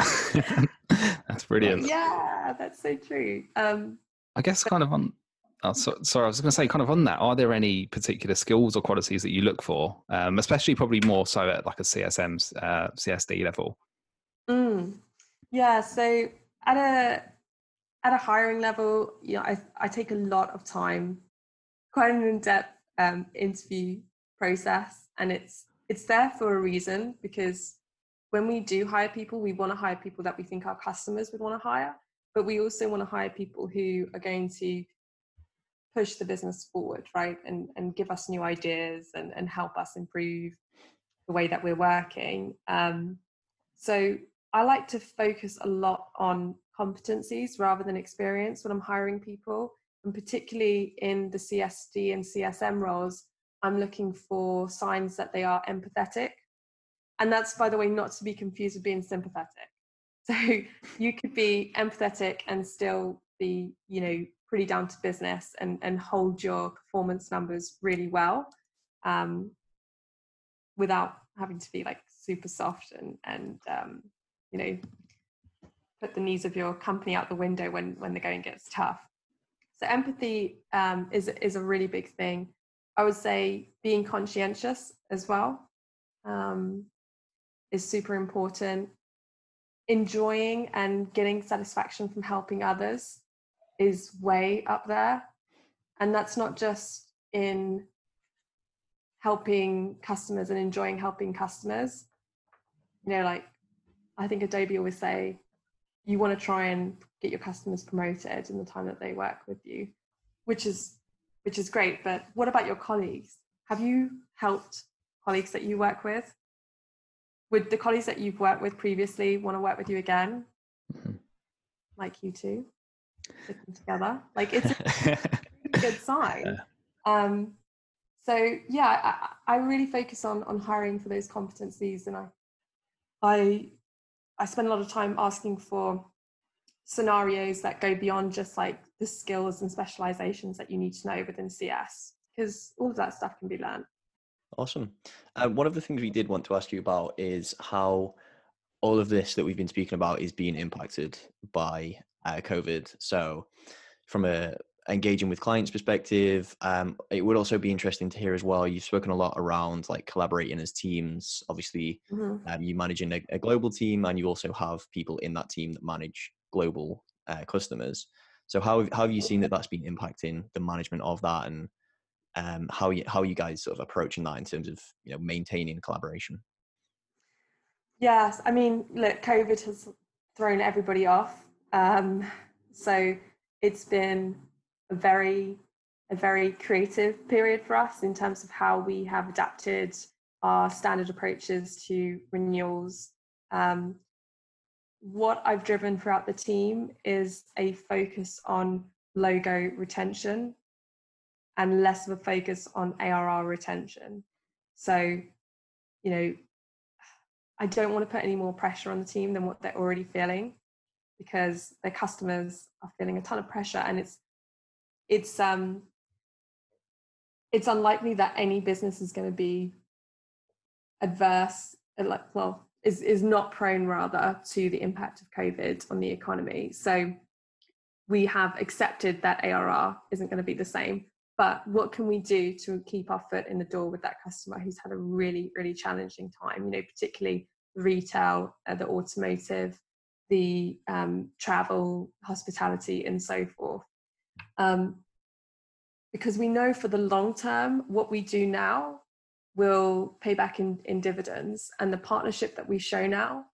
[1.28, 1.88] That's brilliant.
[1.88, 3.44] Yeah, that's so true.
[3.56, 3.98] Um,
[4.36, 5.13] I guess kind of on
[5.63, 7.86] Oh, so, sorry, I was going to say, kind of on that, are there any
[7.86, 11.80] particular skills or qualities that you look for, um, especially probably more so at like
[11.80, 13.78] a CSM, uh, CSD level?
[14.50, 14.94] Mm.
[15.52, 16.28] Yeah, so
[16.65, 17.24] at a
[18.04, 21.20] at a hiring level, you know, I I take a lot of time,
[21.94, 24.00] quite an in-depth um, interview
[24.39, 27.76] process, and it's it's there for a reason because
[28.32, 31.30] when we do hire people, we want to hire people that we think our customers
[31.32, 31.96] would want to hire,
[32.34, 34.84] but we also want to hire people who are going to
[35.96, 37.38] push the business forward, right?
[37.46, 40.54] And and give us new ideas and, and help us improve
[41.28, 42.56] the way that we're working.
[42.67, 43.17] Um,
[43.78, 44.17] so
[44.54, 49.74] I like to focus a lot on competencies rather than experience when I'm hiring people.
[50.04, 53.26] And particularly in the CSD and CSM roles,
[53.63, 56.32] I'm looking for signs that they are empathetic.
[57.21, 59.47] And that's, by the way, not to be confused with being sympathetic.
[60.23, 60.36] So
[60.99, 65.99] you could be empathetic and still be, you know, pretty down to business and, and
[65.99, 68.47] hold your performance numbers really well
[69.03, 69.49] um,
[70.77, 74.03] without having to be like super soft and, and um,
[74.51, 74.77] you know,
[76.01, 79.01] put the needs of your company out the window when, when the going gets tough.
[79.79, 82.49] So empathy um, is, is a really big thing.
[82.95, 85.67] I would say being conscientious as well
[86.25, 86.86] um,
[87.71, 88.89] is super important.
[89.88, 93.19] Enjoying and getting satisfaction from helping others
[93.79, 95.23] is way up there.
[95.99, 97.86] And that's not just in
[99.19, 102.05] helping customers and enjoying helping customers.
[103.05, 103.43] You know, like
[104.17, 105.39] I think Adobe always say,
[106.05, 109.38] you want to try and get your customers promoted in the time that they work
[109.47, 109.88] with you,
[110.45, 110.95] which is
[111.43, 112.03] which is great.
[112.03, 113.38] But what about your colleagues?
[113.65, 114.84] Have you helped
[115.25, 116.31] colleagues that you work with?
[117.51, 120.45] Would the colleagues that you've worked with previously want to work with you again?
[120.93, 121.11] Mm-hmm.
[121.97, 122.65] Like you two,
[123.75, 124.21] together.
[124.35, 125.17] Like it's a
[125.79, 126.59] good sign.
[127.05, 127.53] Um,
[128.23, 132.25] so yeah, I, I really focus on on hiring for those competencies, and I
[133.21, 133.69] I
[134.39, 136.05] I spend a lot of time asking for
[136.85, 141.23] scenarios that go beyond just like the skills and specializations that you need to know
[141.25, 143.85] within CS because all of that stuff can be learned.
[144.57, 144.91] Awesome.
[145.35, 148.15] Uh, one of the things we did want to ask you about is how
[148.81, 151.17] all of this that we've been speaking about is being impacted
[151.53, 152.93] by uh, COVID.
[152.99, 153.47] So,
[154.05, 154.55] from a
[154.89, 158.67] engaging with clients perspective, um, it would also be interesting to hear as well.
[158.67, 161.43] You've spoken a lot around like collaborating as teams.
[161.49, 162.47] Obviously, mm-hmm.
[162.47, 165.73] um, you managing a, a, global team, and you also have people in that team
[165.73, 168.07] that manage global uh, customers.
[168.47, 171.69] So how how have you seen that that's been impacting the management of that, and
[172.36, 175.12] um, how you how are you guys sort of approaching that in terms of you
[175.12, 176.41] know maintaining collaboration?
[178.00, 179.89] Yes, I mean, look, COVID has
[180.36, 181.46] thrown everybody off.
[181.74, 182.26] Um,
[182.74, 183.15] so
[183.62, 184.36] it's been
[184.89, 185.58] a very
[186.12, 189.96] a very creative period for us in terms of how we have adapted
[190.44, 193.12] our standard approaches to renewals.
[193.52, 193.96] Um,
[195.00, 198.84] what I've driven throughout the team is a focus on
[199.15, 200.54] logo retention
[201.62, 204.24] and less of a focus on ARR retention.
[204.76, 205.21] So,
[206.02, 206.34] you know,
[207.60, 210.04] I don't want to put any more pressure on the team than what they're already
[210.04, 210.56] feeling
[211.19, 214.17] because their customers are feeling a ton of pressure and it's
[215.08, 215.84] it's um
[217.52, 219.71] it's unlikely that any business is going to be
[221.02, 226.00] adverse uh, like well is is not prone rather to the impact of covid on
[226.00, 227.13] the economy so
[228.08, 231.06] we have accepted that arr isn't going to be the same
[231.41, 234.60] but what can we do to keep our foot in the door with that customer
[234.60, 236.65] who's had a really really challenging time?
[236.65, 239.80] You know particularly retail uh, the automotive
[240.30, 243.82] the um, travel hospitality and so forth.
[244.60, 244.97] Um,
[246.13, 248.99] because we know for the long term what we do now
[249.56, 253.45] will pay back in, in dividends and the partnership that we show now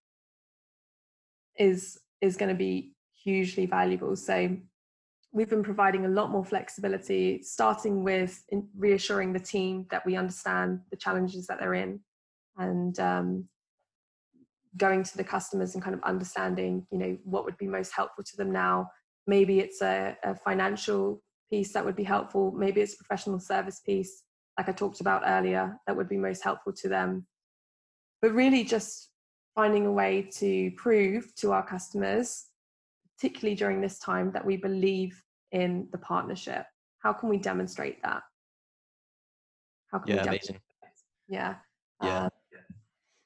[1.58, 2.92] is is going to be
[3.24, 4.18] hugely valuable.
[4.18, 4.58] So
[5.32, 8.44] we've been providing a lot more flexibility starting with
[8.78, 12.00] reassuring the team that we understand the challenges that they're in
[12.58, 13.46] and um,
[14.78, 18.24] going to the customers and kind of understanding you know what would be most helpful
[18.24, 18.88] to them now
[19.28, 22.52] maybe it's a, a financial piece that would be helpful.
[22.52, 24.24] Maybe it's a professional service piece,
[24.58, 27.28] like I talked about earlier, that would be most helpful to them.
[28.22, 29.10] But really, just
[29.54, 32.47] finding a way to prove to our customers,
[33.18, 36.66] particularly during this time, that we believe in the partnership.
[37.00, 38.22] How can we demonstrate that?
[39.92, 40.60] How can yeah, we amazing.
[41.28, 41.56] Yeah.
[42.04, 42.26] Yeah.
[42.26, 42.30] Uh,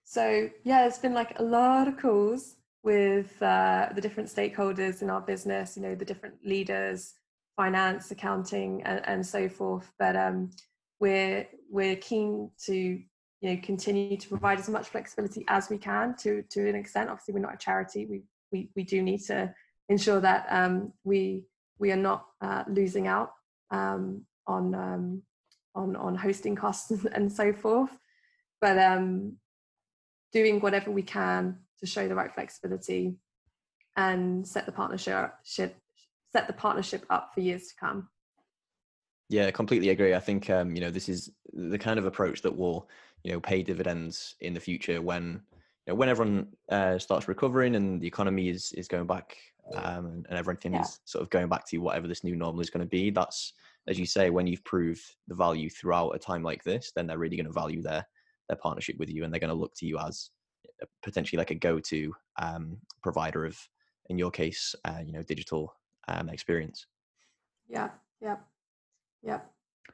[0.03, 5.09] so yeah, it's been like a lot of calls with uh, the different stakeholders in
[5.09, 5.75] our business.
[5.75, 7.13] You know, the different leaders,
[7.55, 9.91] finance, accounting, and, and so forth.
[9.99, 10.51] But um,
[10.99, 16.15] we're we're keen to you know continue to provide as much flexibility as we can
[16.17, 17.09] to to an extent.
[17.09, 18.05] Obviously, we're not a charity.
[18.05, 19.53] We we we do need to
[19.91, 21.43] ensure that um, we
[21.77, 23.33] we are not uh, losing out
[23.69, 25.21] um, on um,
[25.75, 27.91] on on hosting costs and so forth.
[28.61, 29.37] But um,
[30.31, 33.15] doing whatever we can to show the right flexibility
[33.97, 35.75] and set the partnership set
[36.47, 38.07] the partnership up for years to come.
[39.27, 40.13] Yeah, completely agree.
[40.13, 42.87] I think um, you know this is the kind of approach that will
[43.23, 45.41] you know pay dividends in the future when
[45.85, 49.37] you know, when everyone uh, starts recovering and the economy is is going back
[49.73, 50.81] um, and, and everything Yeah.
[50.81, 53.53] is sort of going back to whatever this new normal is going to be, that's
[53.87, 57.17] as you say, when you've proved the value throughout a time like this, then they're
[57.17, 58.05] really going to value their
[58.49, 60.29] their partnership with you, and they're going to look to you as
[61.03, 63.57] potentially like a go-to um, provider of,
[64.09, 65.73] in your case, uh, you know, digital
[66.07, 66.85] um, experience.
[67.69, 67.89] Yeah,
[68.21, 68.37] yeah,
[69.23, 69.39] yeah,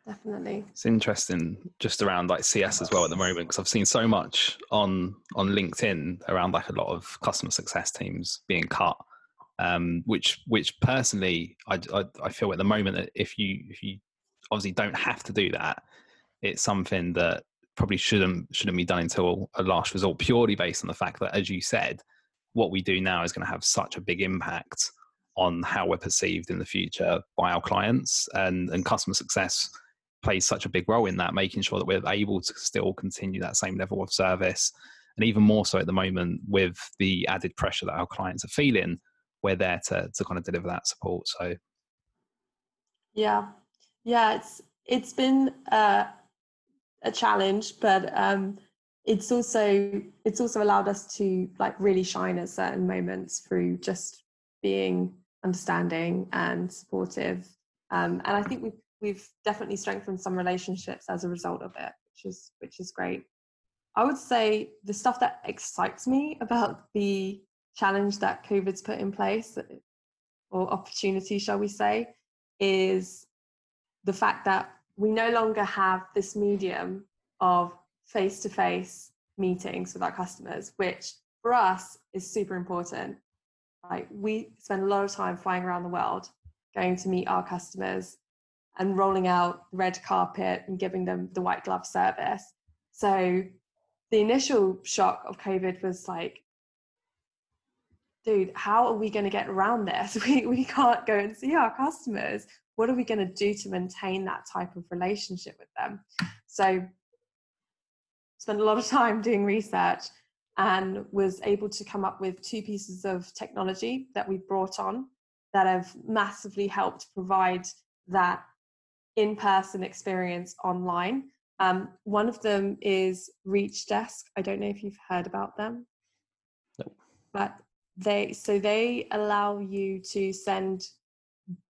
[0.05, 0.65] definitely.
[0.71, 4.07] It's interesting just around like CS as well at the moment because I've seen so
[4.07, 8.97] much on on LinkedIn around like a lot of customer success teams being cut,
[9.59, 13.83] um, which which personally I, I I feel at the moment that if you if
[13.83, 13.99] you
[14.51, 15.83] obviously don't have to do that,
[16.41, 17.43] it's something that
[17.75, 21.35] probably shouldn't shouldn't be done until a last resort purely based on the fact that
[21.35, 22.01] as you said,
[22.53, 24.91] what we do now is going to have such a big impact
[25.37, 29.69] on how we're perceived in the future by our clients and and customer success
[30.23, 33.39] plays such a big role in that, making sure that we're able to still continue
[33.39, 34.71] that same level of service.
[35.15, 38.49] And even more so at the moment with the added pressure that our clients are
[38.49, 38.99] feeling,
[39.41, 41.27] we're there to, to kind of deliver that support.
[41.27, 41.55] So
[43.13, 43.47] Yeah,
[44.03, 44.35] yeah.
[44.35, 46.05] It's it's been uh,
[47.03, 48.57] a challenge, but um,
[49.05, 54.23] it's also it's also allowed us to like really shine at certain moments through just
[54.61, 55.13] being
[55.43, 57.47] understanding and supportive.
[57.91, 61.91] Um, and I think we've we've definitely strengthened some relationships as a result of it,
[62.09, 63.23] which is which is great.
[63.95, 67.41] I would say the stuff that excites me about the
[67.75, 69.57] challenge that COVID's put in place,
[70.51, 72.07] or opportunity, shall we say,
[72.59, 73.25] is
[74.03, 77.05] the fact that we no longer have this medium
[77.39, 77.71] of
[78.05, 83.17] face to face meetings with our customers, which for us is super important.
[83.89, 86.29] Like we spend a lot of time flying around the world,
[86.75, 88.17] going to meet our customers
[88.79, 92.43] and rolling out red carpet and giving them the white glove service.
[92.91, 93.43] So
[94.11, 96.41] the initial shock of COVID was like,
[98.23, 100.17] dude, how are we going to get around this?
[100.27, 102.45] We, we can't go and see our customers.
[102.75, 105.99] What are we going to do to maintain that type of relationship with them?
[106.45, 106.85] So,
[108.37, 110.03] spent a lot of time doing research
[110.57, 115.07] and was able to come up with two pieces of technology that we brought on
[115.53, 117.65] that have massively helped provide
[118.07, 118.43] that
[119.15, 121.29] in person experience online.
[121.59, 124.23] Um, one of them is Reachdesk.
[124.35, 125.85] I don't know if you've heard about them.
[126.79, 126.95] Nope.
[127.33, 127.55] But
[127.97, 130.83] they so they allow you to send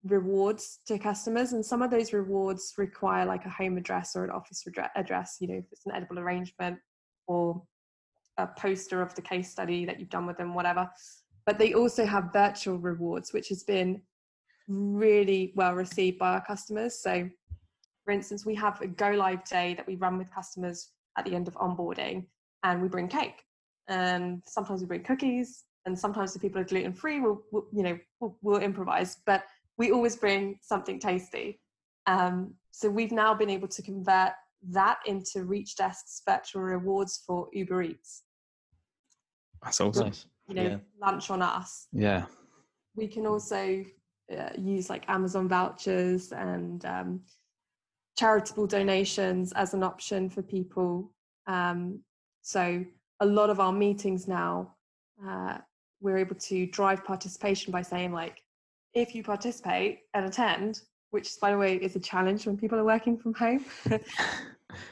[0.03, 4.31] rewards to customers and some of those rewards require like a home address or an
[4.31, 4.65] office
[4.95, 6.79] address you know if it's an edible arrangement
[7.27, 7.61] or
[8.37, 10.89] a poster of the case study that you've done with them whatever
[11.45, 14.01] but they also have virtual rewards which has been
[14.67, 17.27] really well received by our customers so
[18.03, 21.33] for instance we have a go live day that we run with customers at the
[21.33, 22.25] end of onboarding
[22.63, 23.43] and we bring cake
[23.87, 27.83] and sometimes we bring cookies and sometimes if people are gluten free we'll, we'll you
[27.83, 29.43] know we'll, we'll improvise but
[29.77, 31.59] we always bring something tasty.
[32.07, 34.31] Um, so we've now been able to convert
[34.71, 38.23] that into Reachdesk's virtual rewards for Uber Eats.
[39.63, 40.07] That's awesome.
[40.07, 40.25] Nice.
[40.47, 40.77] You know, Yeah.
[40.99, 41.87] lunch on us.
[41.91, 42.25] Yeah.
[42.95, 43.83] We can also
[44.35, 47.21] uh, use like Amazon vouchers and um,
[48.17, 51.11] charitable donations as an option for people.
[51.47, 51.99] Um,
[52.41, 52.83] so
[53.19, 54.75] a lot of our meetings now,
[55.25, 55.57] uh,
[56.01, 58.41] we're able to drive participation by saying like,
[58.93, 60.81] if you participate and attend,
[61.11, 63.65] which by the way is a challenge when people are working from home.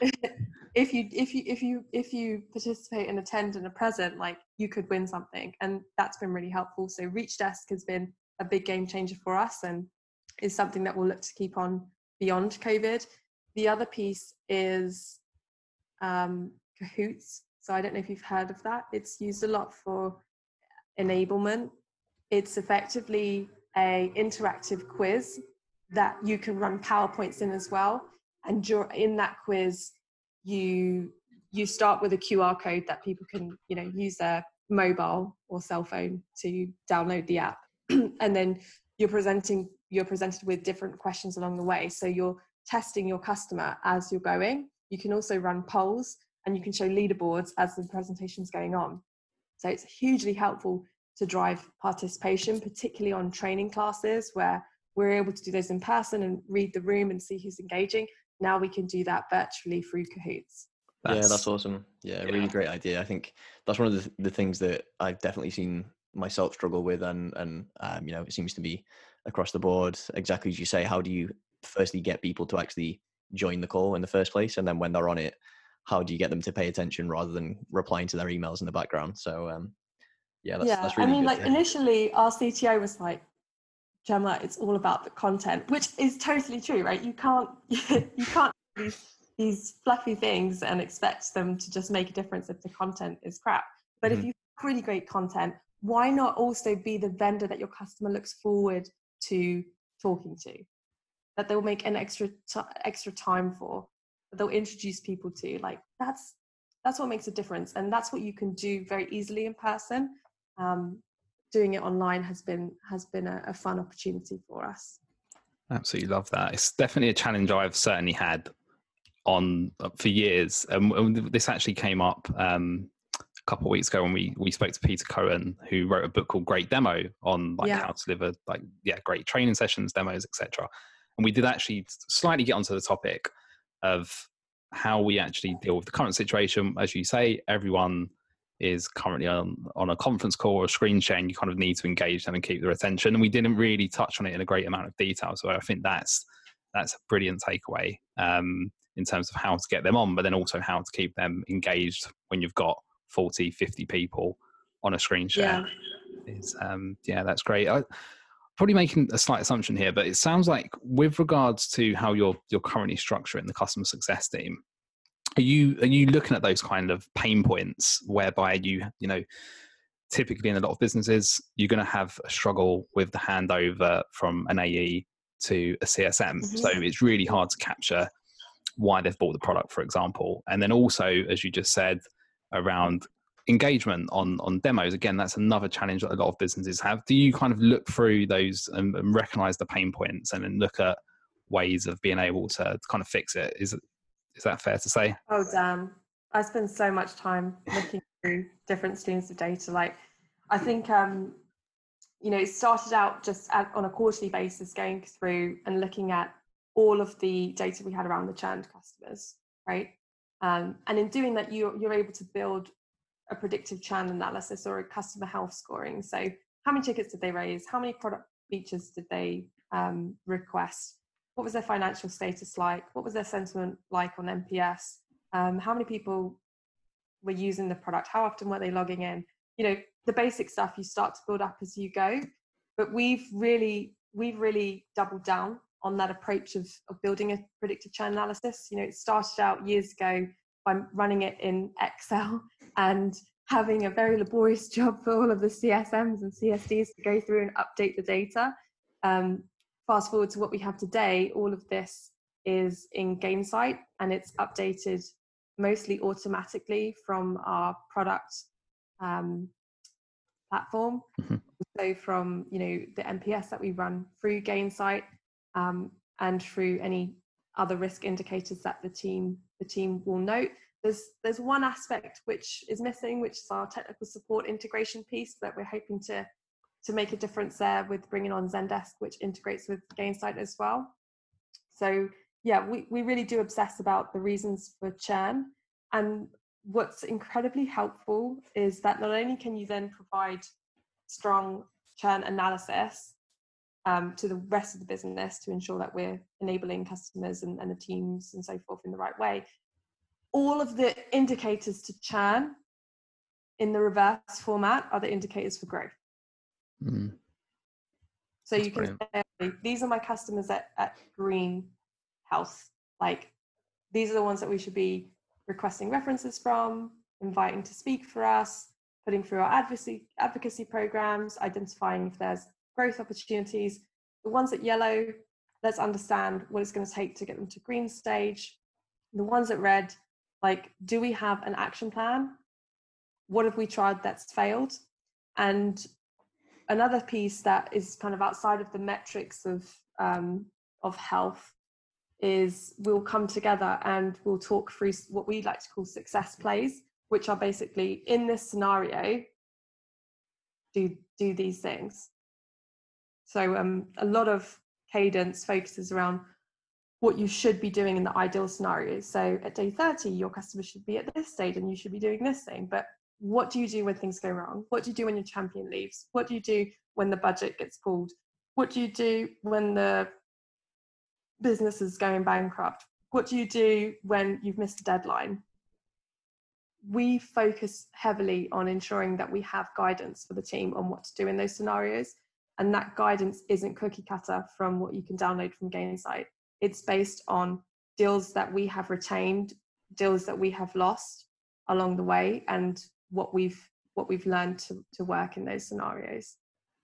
[0.74, 4.38] if you if you if you if you participate and attend and are present, like
[4.58, 6.88] you could win something, and that's been really helpful.
[6.88, 9.86] So Reachdesk has been a big game changer for us, and
[10.42, 11.86] is something that we'll look to keep on
[12.20, 13.06] beyond COVID.
[13.54, 15.18] The other piece is
[16.02, 17.40] um, Kahoots.
[17.62, 18.84] So I don't know if you've heard of that.
[18.92, 20.14] It's used a lot for
[21.00, 21.70] enablement.
[22.30, 25.40] It's effectively a interactive quiz
[25.90, 28.02] that you can run PowerPoints in as well.
[28.48, 29.92] And in that quiz,
[30.44, 31.12] you
[31.52, 35.60] you start with a QR code that people can you know use their mobile or
[35.60, 37.58] cell phone to download the app,
[37.90, 38.60] and then
[38.98, 41.88] you're presenting you're presented with different questions along the way.
[41.88, 42.36] So you're
[42.66, 44.68] testing your customer as you're going.
[44.90, 49.00] You can also run polls and you can show leaderboards as the presentation's going on.
[49.58, 50.84] So it's hugely helpful
[51.16, 56.22] to drive participation, particularly on training classes where we're able to do those in person
[56.22, 58.06] and read the room and see who's engaging.
[58.40, 60.66] Now we can do that virtually through Kahoots.
[61.08, 61.84] yeah, that's awesome.
[62.02, 62.24] Yeah, yeah.
[62.24, 63.00] really great idea.
[63.00, 63.34] I think
[63.66, 65.84] that's one of the the things that I've definitely seen
[66.14, 68.84] myself struggle with, and and um, you know, it seems to be
[69.26, 69.98] across the board.
[70.14, 70.84] Exactly as you say.
[70.84, 71.30] How do you
[71.62, 73.00] firstly get people to actually
[73.34, 75.34] join the call in the first place, and then when they're on it,
[75.86, 78.66] how do you get them to pay attention rather than replying to their emails in
[78.66, 79.16] the background.
[79.16, 79.72] So um,
[80.42, 80.82] yeah, that's, yeah.
[80.82, 81.38] that's really I mean, good.
[81.38, 83.22] like initially, our CTO was like,
[84.06, 87.02] Gemma, it's all about the content, which is totally true, right?
[87.02, 92.12] You can't you can't these these fluffy things and expect them to just make a
[92.12, 93.64] difference if the content is crap.
[94.00, 94.20] But mm-hmm.
[94.20, 98.10] if you have really great content, why not also be the vendor that your customer
[98.10, 98.88] looks forward
[99.24, 99.62] to
[100.00, 100.54] talking to?
[101.36, 103.86] That they'll make an extra t- extra time for,
[104.30, 105.58] that they'll introduce people to.
[105.58, 106.34] Like that's
[106.84, 110.10] that's what makes a difference, and that's what you can do very easily in person.
[110.58, 111.02] Um,
[111.52, 114.98] doing it online has been has been a, a fun opportunity for us.
[115.70, 116.54] Absolutely love that.
[116.54, 118.48] It's definitely a challenge I've certainly had
[119.24, 120.64] on uh, for years.
[120.70, 122.88] Um, this actually came up um,
[123.18, 126.08] a couple of weeks ago when we we spoke to Peter Cohan, who wrote a
[126.08, 127.80] book called Great Demo on like yeah.
[127.80, 130.68] how to deliver like yeah great training sessions, demos, etc.
[131.18, 133.28] And we did actually slightly get onto the topic
[133.82, 134.28] of
[134.72, 136.74] how we actually deal with the current situation.
[136.78, 138.10] As you say, everyone
[138.58, 141.58] is currently on, on a conference call or a screen share and you kind of
[141.58, 143.14] need to engage them and keep their attention.
[143.14, 145.60] And we didn't really touch on it in a great amount of detail so i
[145.60, 146.24] think that's
[146.74, 150.34] that's a brilliant takeaway um, in terms of how to get them on but then
[150.34, 152.76] also how to keep them engaged when you've got
[153.08, 154.36] 40 50 people
[154.82, 155.66] on a screen share.
[156.26, 157.68] Yeah, is, um, yeah that's great.
[157.68, 157.82] I,
[158.56, 162.36] probably making a slight assumption here but it sounds like with regards to how you're
[162.50, 164.58] you're currently structuring the customer success team
[165.36, 169.22] are you are you looking at those kind of pain points whereby you you know
[170.10, 174.02] typically in a lot of businesses you're going to have a struggle with the handover
[174.12, 175.04] from an AE
[175.40, 176.56] to a CSM mm-hmm.
[176.56, 178.08] so it's really hard to capture
[178.76, 180.42] why they've bought the product for example.
[180.48, 182.00] And then also as you just said
[182.52, 183.06] around
[183.48, 184.94] engagement on on demos.
[184.94, 187.04] Again that's another challenge that a lot of businesses have.
[187.06, 190.58] Do you kind of look through those and, and recognize the pain points and then
[190.58, 190.98] look at
[191.48, 193.54] ways of being able to, to kind of fix it?
[193.58, 193.74] Is
[194.36, 195.16] is that fair to say?
[195.30, 195.92] Oh, damn.
[196.32, 199.70] I spend so much time looking through different streams of data.
[199.70, 199.96] Like,
[200.50, 201.32] I think, um,
[202.20, 206.12] you know, it started out just at, on a quarterly basis, going through and looking
[206.12, 206.34] at
[206.74, 209.90] all of the data we had around the churned customers, right?
[210.42, 212.68] Um, and in doing that, you, you're able to build
[213.30, 216.02] a predictive churn analysis or a customer health scoring.
[216.02, 216.30] So,
[216.64, 217.64] how many tickets did they raise?
[217.70, 220.98] How many product features did they um, request?
[221.36, 222.82] What was their financial status like?
[222.94, 224.96] What was their sentiment like on NPS?
[225.32, 226.40] Um, how many people
[227.22, 228.08] were using the product?
[228.10, 229.22] How often were they logging in?
[229.58, 229.76] You know,
[230.06, 232.20] the basic stuff you start to build up as you go.
[232.78, 237.92] But we've really, we've really doubled down on that approach of, of building a predictive
[237.92, 238.68] churn analysis.
[238.70, 240.26] You know, it started out years ago
[240.64, 242.42] by running it in Excel
[242.78, 243.14] and
[243.48, 247.42] having a very laborious job for all of the CSMs and CSDs to go through
[247.42, 248.54] and update the data.
[249.02, 249.42] Um,
[249.86, 252.10] fast forward to what we have today, all of this
[252.44, 255.04] is in Gainsight and it's updated
[255.58, 258.34] mostly automatically from our product
[259.00, 259.48] um,
[260.50, 261.02] platform.
[261.20, 261.36] Mm-hmm.
[261.78, 265.02] So from you know the NPS that we run through Gainsight
[265.54, 267.16] um, and through any
[267.58, 270.50] other risk indicators that the team the team will note.
[270.82, 275.54] There's there's one aspect which is missing, which is our technical support integration piece that
[275.56, 276.26] we're hoping to
[276.86, 280.86] to make a difference there with bringing on Zendesk, which integrates with Gainsight as well.
[281.74, 282.08] So
[282.44, 285.46] yeah, we, we really do obsess about the reasons for churn.
[285.92, 286.28] And
[286.64, 290.40] what's incredibly helpful is that not only can you then provide
[291.08, 291.64] strong
[291.96, 293.14] churn analysis
[293.84, 297.70] um, to the rest of the business to ensure that we're enabling customers and, and
[297.70, 299.44] the teams and so forth in the right way,
[300.32, 302.52] all of the indicators to churn
[303.58, 305.90] in the reverse format are the indicators for growth.
[306.84, 307.12] Mm.
[308.44, 311.68] So That's you can say, these are my customers at, at Green
[312.30, 312.70] Health.
[313.00, 313.32] Like,
[313.92, 315.10] these are the ones that we should be
[315.48, 318.68] requesting references from, inviting to speak for us,
[319.04, 322.46] putting through our advocacy, advocacy programs, identifying if there's
[322.76, 323.80] growth opportunities.
[324.24, 325.06] The ones at yellow,
[325.62, 328.58] let's understand what it's going to take to get them to green stage.
[329.14, 329.94] The ones at red,
[330.42, 332.30] like, do we have an action plan?
[333.28, 334.72] What have we tried that's failed?
[335.36, 335.84] And
[336.68, 340.46] another piece that is kind of outside of the metrics of um,
[340.82, 341.52] of health
[342.20, 346.82] is we'll come together and we'll talk through what we like to call success plays,
[347.08, 349.22] which are basically in this scenario,
[350.74, 352.10] do do these things.
[353.24, 354.58] So um, a lot of
[354.92, 356.20] cadence focuses around
[357.00, 359.00] what you should be doing in the ideal scenario.
[359.00, 361.98] So at day 30, your customer should be at this stage and you should be
[361.98, 362.66] doing this thing.
[362.70, 362.86] But
[363.18, 364.64] what do you do when things go wrong?
[364.68, 366.06] What do you do when your champion leaves?
[366.12, 368.12] What do you do when the budget gets pulled?
[368.54, 370.08] What do you do when the
[371.40, 372.84] business is going bankrupt?
[373.10, 375.42] What do you do when you've missed a deadline?
[376.88, 381.14] we focus heavily on ensuring that we have guidance for the team on what to
[381.16, 382.14] do in those scenarios.
[382.58, 386.26] And that guidance isn't cookie cutter from what you can download from Gainsight.
[386.60, 387.60] It's based on
[387.98, 389.52] deals that we have retained,
[389.94, 391.26] deals that we have lost
[391.68, 393.60] along the way, and what we've
[393.94, 396.36] what we've learned to, to work in those scenarios.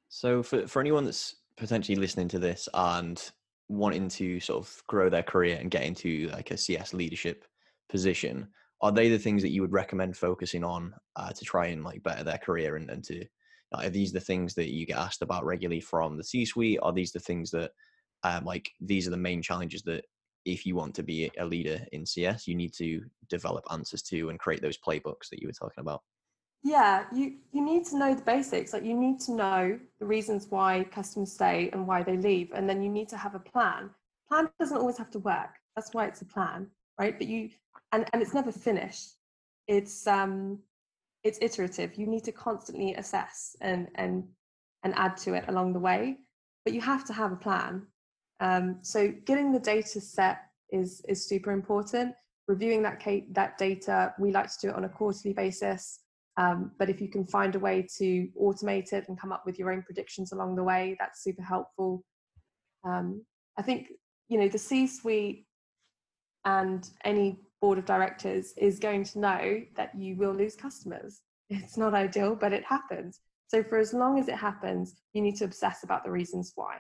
[0.08, 3.22] So for, for anyone that's potentially listening to this and
[3.68, 7.44] wanting to sort of grow their career and get into like a CS leadership
[7.90, 8.48] position,
[8.80, 12.02] are they the things that you would recommend focusing on uh, to try and like
[12.02, 13.24] better their career and, and to
[13.74, 16.92] are these the things that you get asked about regularly from the c suite are
[16.92, 17.70] these the things that
[18.24, 20.04] um, like these are the main challenges that
[20.44, 23.00] if you want to be a leader in cs you need to
[23.30, 26.02] develop answers to and create those playbooks that you were talking about
[26.62, 30.46] yeah you you need to know the basics like you need to know the reasons
[30.50, 33.90] why customers stay and why they leave and then you need to have a plan.
[34.28, 35.50] Plan doesn't always have to work.
[35.76, 37.18] That's why it's a plan right?
[37.18, 37.50] But you
[37.92, 39.16] and and it's never finished.
[39.66, 40.58] It's um
[41.24, 41.96] it's iterative.
[41.96, 44.24] You need to constantly assess and and
[44.84, 46.18] and add to it along the way
[46.64, 47.86] but you have to have a plan.
[48.40, 50.38] Um, so getting the data set
[50.70, 52.14] is is super important.
[52.48, 53.02] Reviewing that
[53.32, 56.00] that data we like to do it on a quarterly basis
[56.36, 59.58] um, but if you can find a way to automate it and come up with
[59.58, 62.02] your own predictions along the way that's super helpful
[62.84, 63.24] um,
[63.58, 63.88] i think
[64.28, 65.46] you know the c suite
[66.44, 71.20] and any board of directors is going to know that you will lose customers.
[71.50, 73.20] It's not ideal, but it happens.
[73.48, 76.76] So, for as long as it happens, you need to obsess about the reasons why.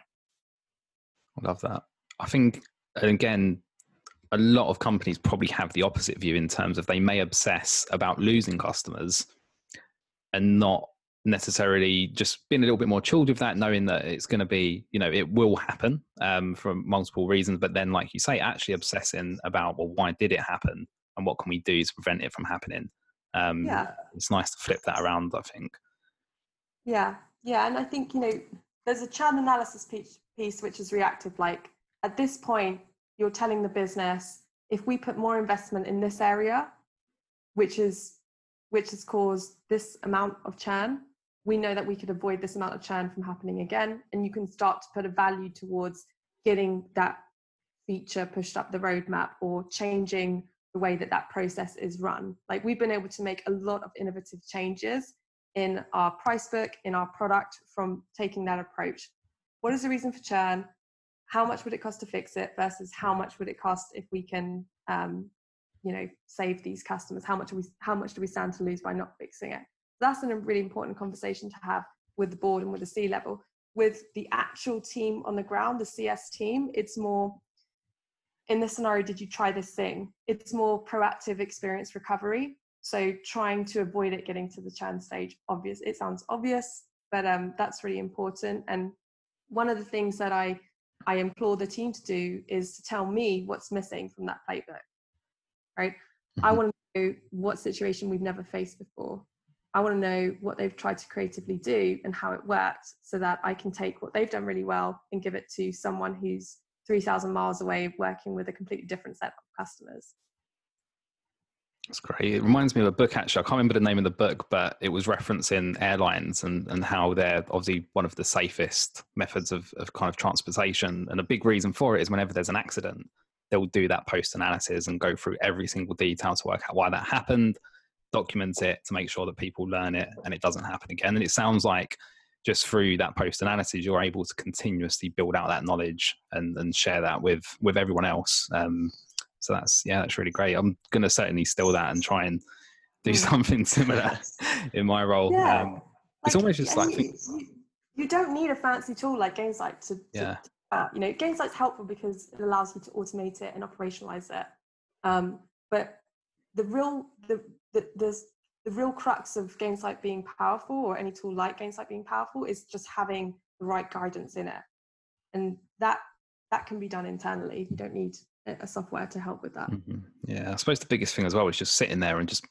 [1.38, 1.82] I love that.
[2.18, 2.62] I think,
[2.96, 3.62] again,
[4.30, 7.84] a lot of companies probably have the opposite view in terms of they may obsess
[7.90, 9.26] about losing customers
[10.32, 10.88] and not
[11.24, 14.46] necessarily just being a little bit more chilled with that, knowing that it's going to
[14.46, 17.58] be, you know, it will happen um, for multiple reasons.
[17.58, 21.38] But then, like you say, actually obsessing about, well, why did it happen and what
[21.38, 22.90] can we do to prevent it from happening?
[23.34, 23.92] Um, yeah.
[24.14, 25.76] It's nice to flip that around, I think.
[26.84, 27.14] Yeah.
[27.44, 27.66] Yeah.
[27.66, 28.40] And I think, you know,
[28.84, 31.38] there's a churn analysis piece, piece which is reactive.
[31.38, 31.70] Like
[32.02, 32.80] at this point,
[33.18, 36.68] you're telling the business, if we put more investment in this area,
[37.54, 38.14] which is
[38.72, 41.00] which has caused this amount of churn.
[41.44, 44.32] We know that we could avoid this amount of churn from happening again and you
[44.32, 46.06] can start to put a value towards
[46.46, 47.18] getting that
[47.86, 52.34] feature pushed up the roadmap or changing the way that that process is run.
[52.48, 55.12] Like we've been able to make a lot of innovative changes
[55.54, 59.10] in our price book in our product from taking that approach.
[59.60, 60.64] What is the reason for churn?
[61.26, 64.06] How much would it cost to fix it versus how much would it cost if
[64.10, 65.28] we can um,
[65.82, 68.80] you know save these customers how much we how much do we stand to lose
[68.80, 69.62] by not fixing it
[70.02, 71.84] that's a really important conversation to have
[72.16, 73.42] with the board and with the C level.
[73.74, 77.34] With the actual team on the ground, the CS team, it's more
[78.48, 80.12] in this scenario, did you try this thing?
[80.26, 82.56] It's more proactive experience recovery.
[82.80, 85.36] So trying to avoid it getting to the churn stage.
[85.48, 88.64] Obvious, it sounds obvious, but um, that's really important.
[88.66, 88.90] And
[89.48, 90.58] one of the things that I
[91.06, 94.84] I implore the team to do is to tell me what's missing from that playbook.
[95.78, 95.92] Right?
[95.92, 96.44] Mm-hmm.
[96.44, 99.22] I want to know what situation we've never faced before.
[99.74, 103.18] I want to know what they've tried to creatively do and how it worked so
[103.18, 106.58] that I can take what they've done really well and give it to someone who's
[106.86, 110.14] 3,000 miles away working with a completely different set of customers.
[111.88, 112.34] That's great.
[112.34, 113.40] It reminds me of a book actually.
[113.40, 116.84] I can't remember the name of the book, but it was referencing airlines and, and
[116.84, 121.08] how they're obviously one of the safest methods of, of kind of transportation.
[121.10, 123.08] And a big reason for it is whenever there's an accident,
[123.52, 126.90] they'll do that post analysis and go through every single detail to work out why
[126.90, 127.58] that happened
[128.12, 131.14] document it to make sure that people learn it and it doesn't happen again.
[131.14, 131.96] And it sounds like
[132.44, 136.74] just through that post analysis, you're able to continuously build out that knowledge and, and
[136.74, 138.48] share that with with everyone else.
[138.52, 138.90] Um,
[139.40, 140.54] so that's yeah, that's really great.
[140.54, 142.40] I'm going to certainly steal that and try and
[143.04, 143.16] do mm.
[143.16, 144.18] something similar
[144.72, 145.32] in my role.
[145.32, 145.62] Yeah.
[145.62, 145.82] Um,
[146.26, 147.12] it's almost just like you,
[147.96, 150.38] you, don't need a fancy tool like Gainsight to, to
[150.72, 154.46] Uh, you know, Gainsight's helpful because it allows you to automate it and operationalize it.
[155.04, 155.98] Um, but
[156.54, 157.42] the real the
[157.74, 158.18] the, the,
[158.64, 162.64] the real crux of Gainsight being powerful or any tool like Gainsight being powerful is
[162.64, 164.62] just having the right guidance in it.
[165.34, 165.98] And that
[166.50, 167.68] that can be done internally.
[167.70, 168.14] You don't need
[168.46, 169.70] a software to help with that.
[169.70, 169.98] Mm-hmm.
[170.26, 172.46] Yeah, I suppose the biggest thing as well is just sitting there and just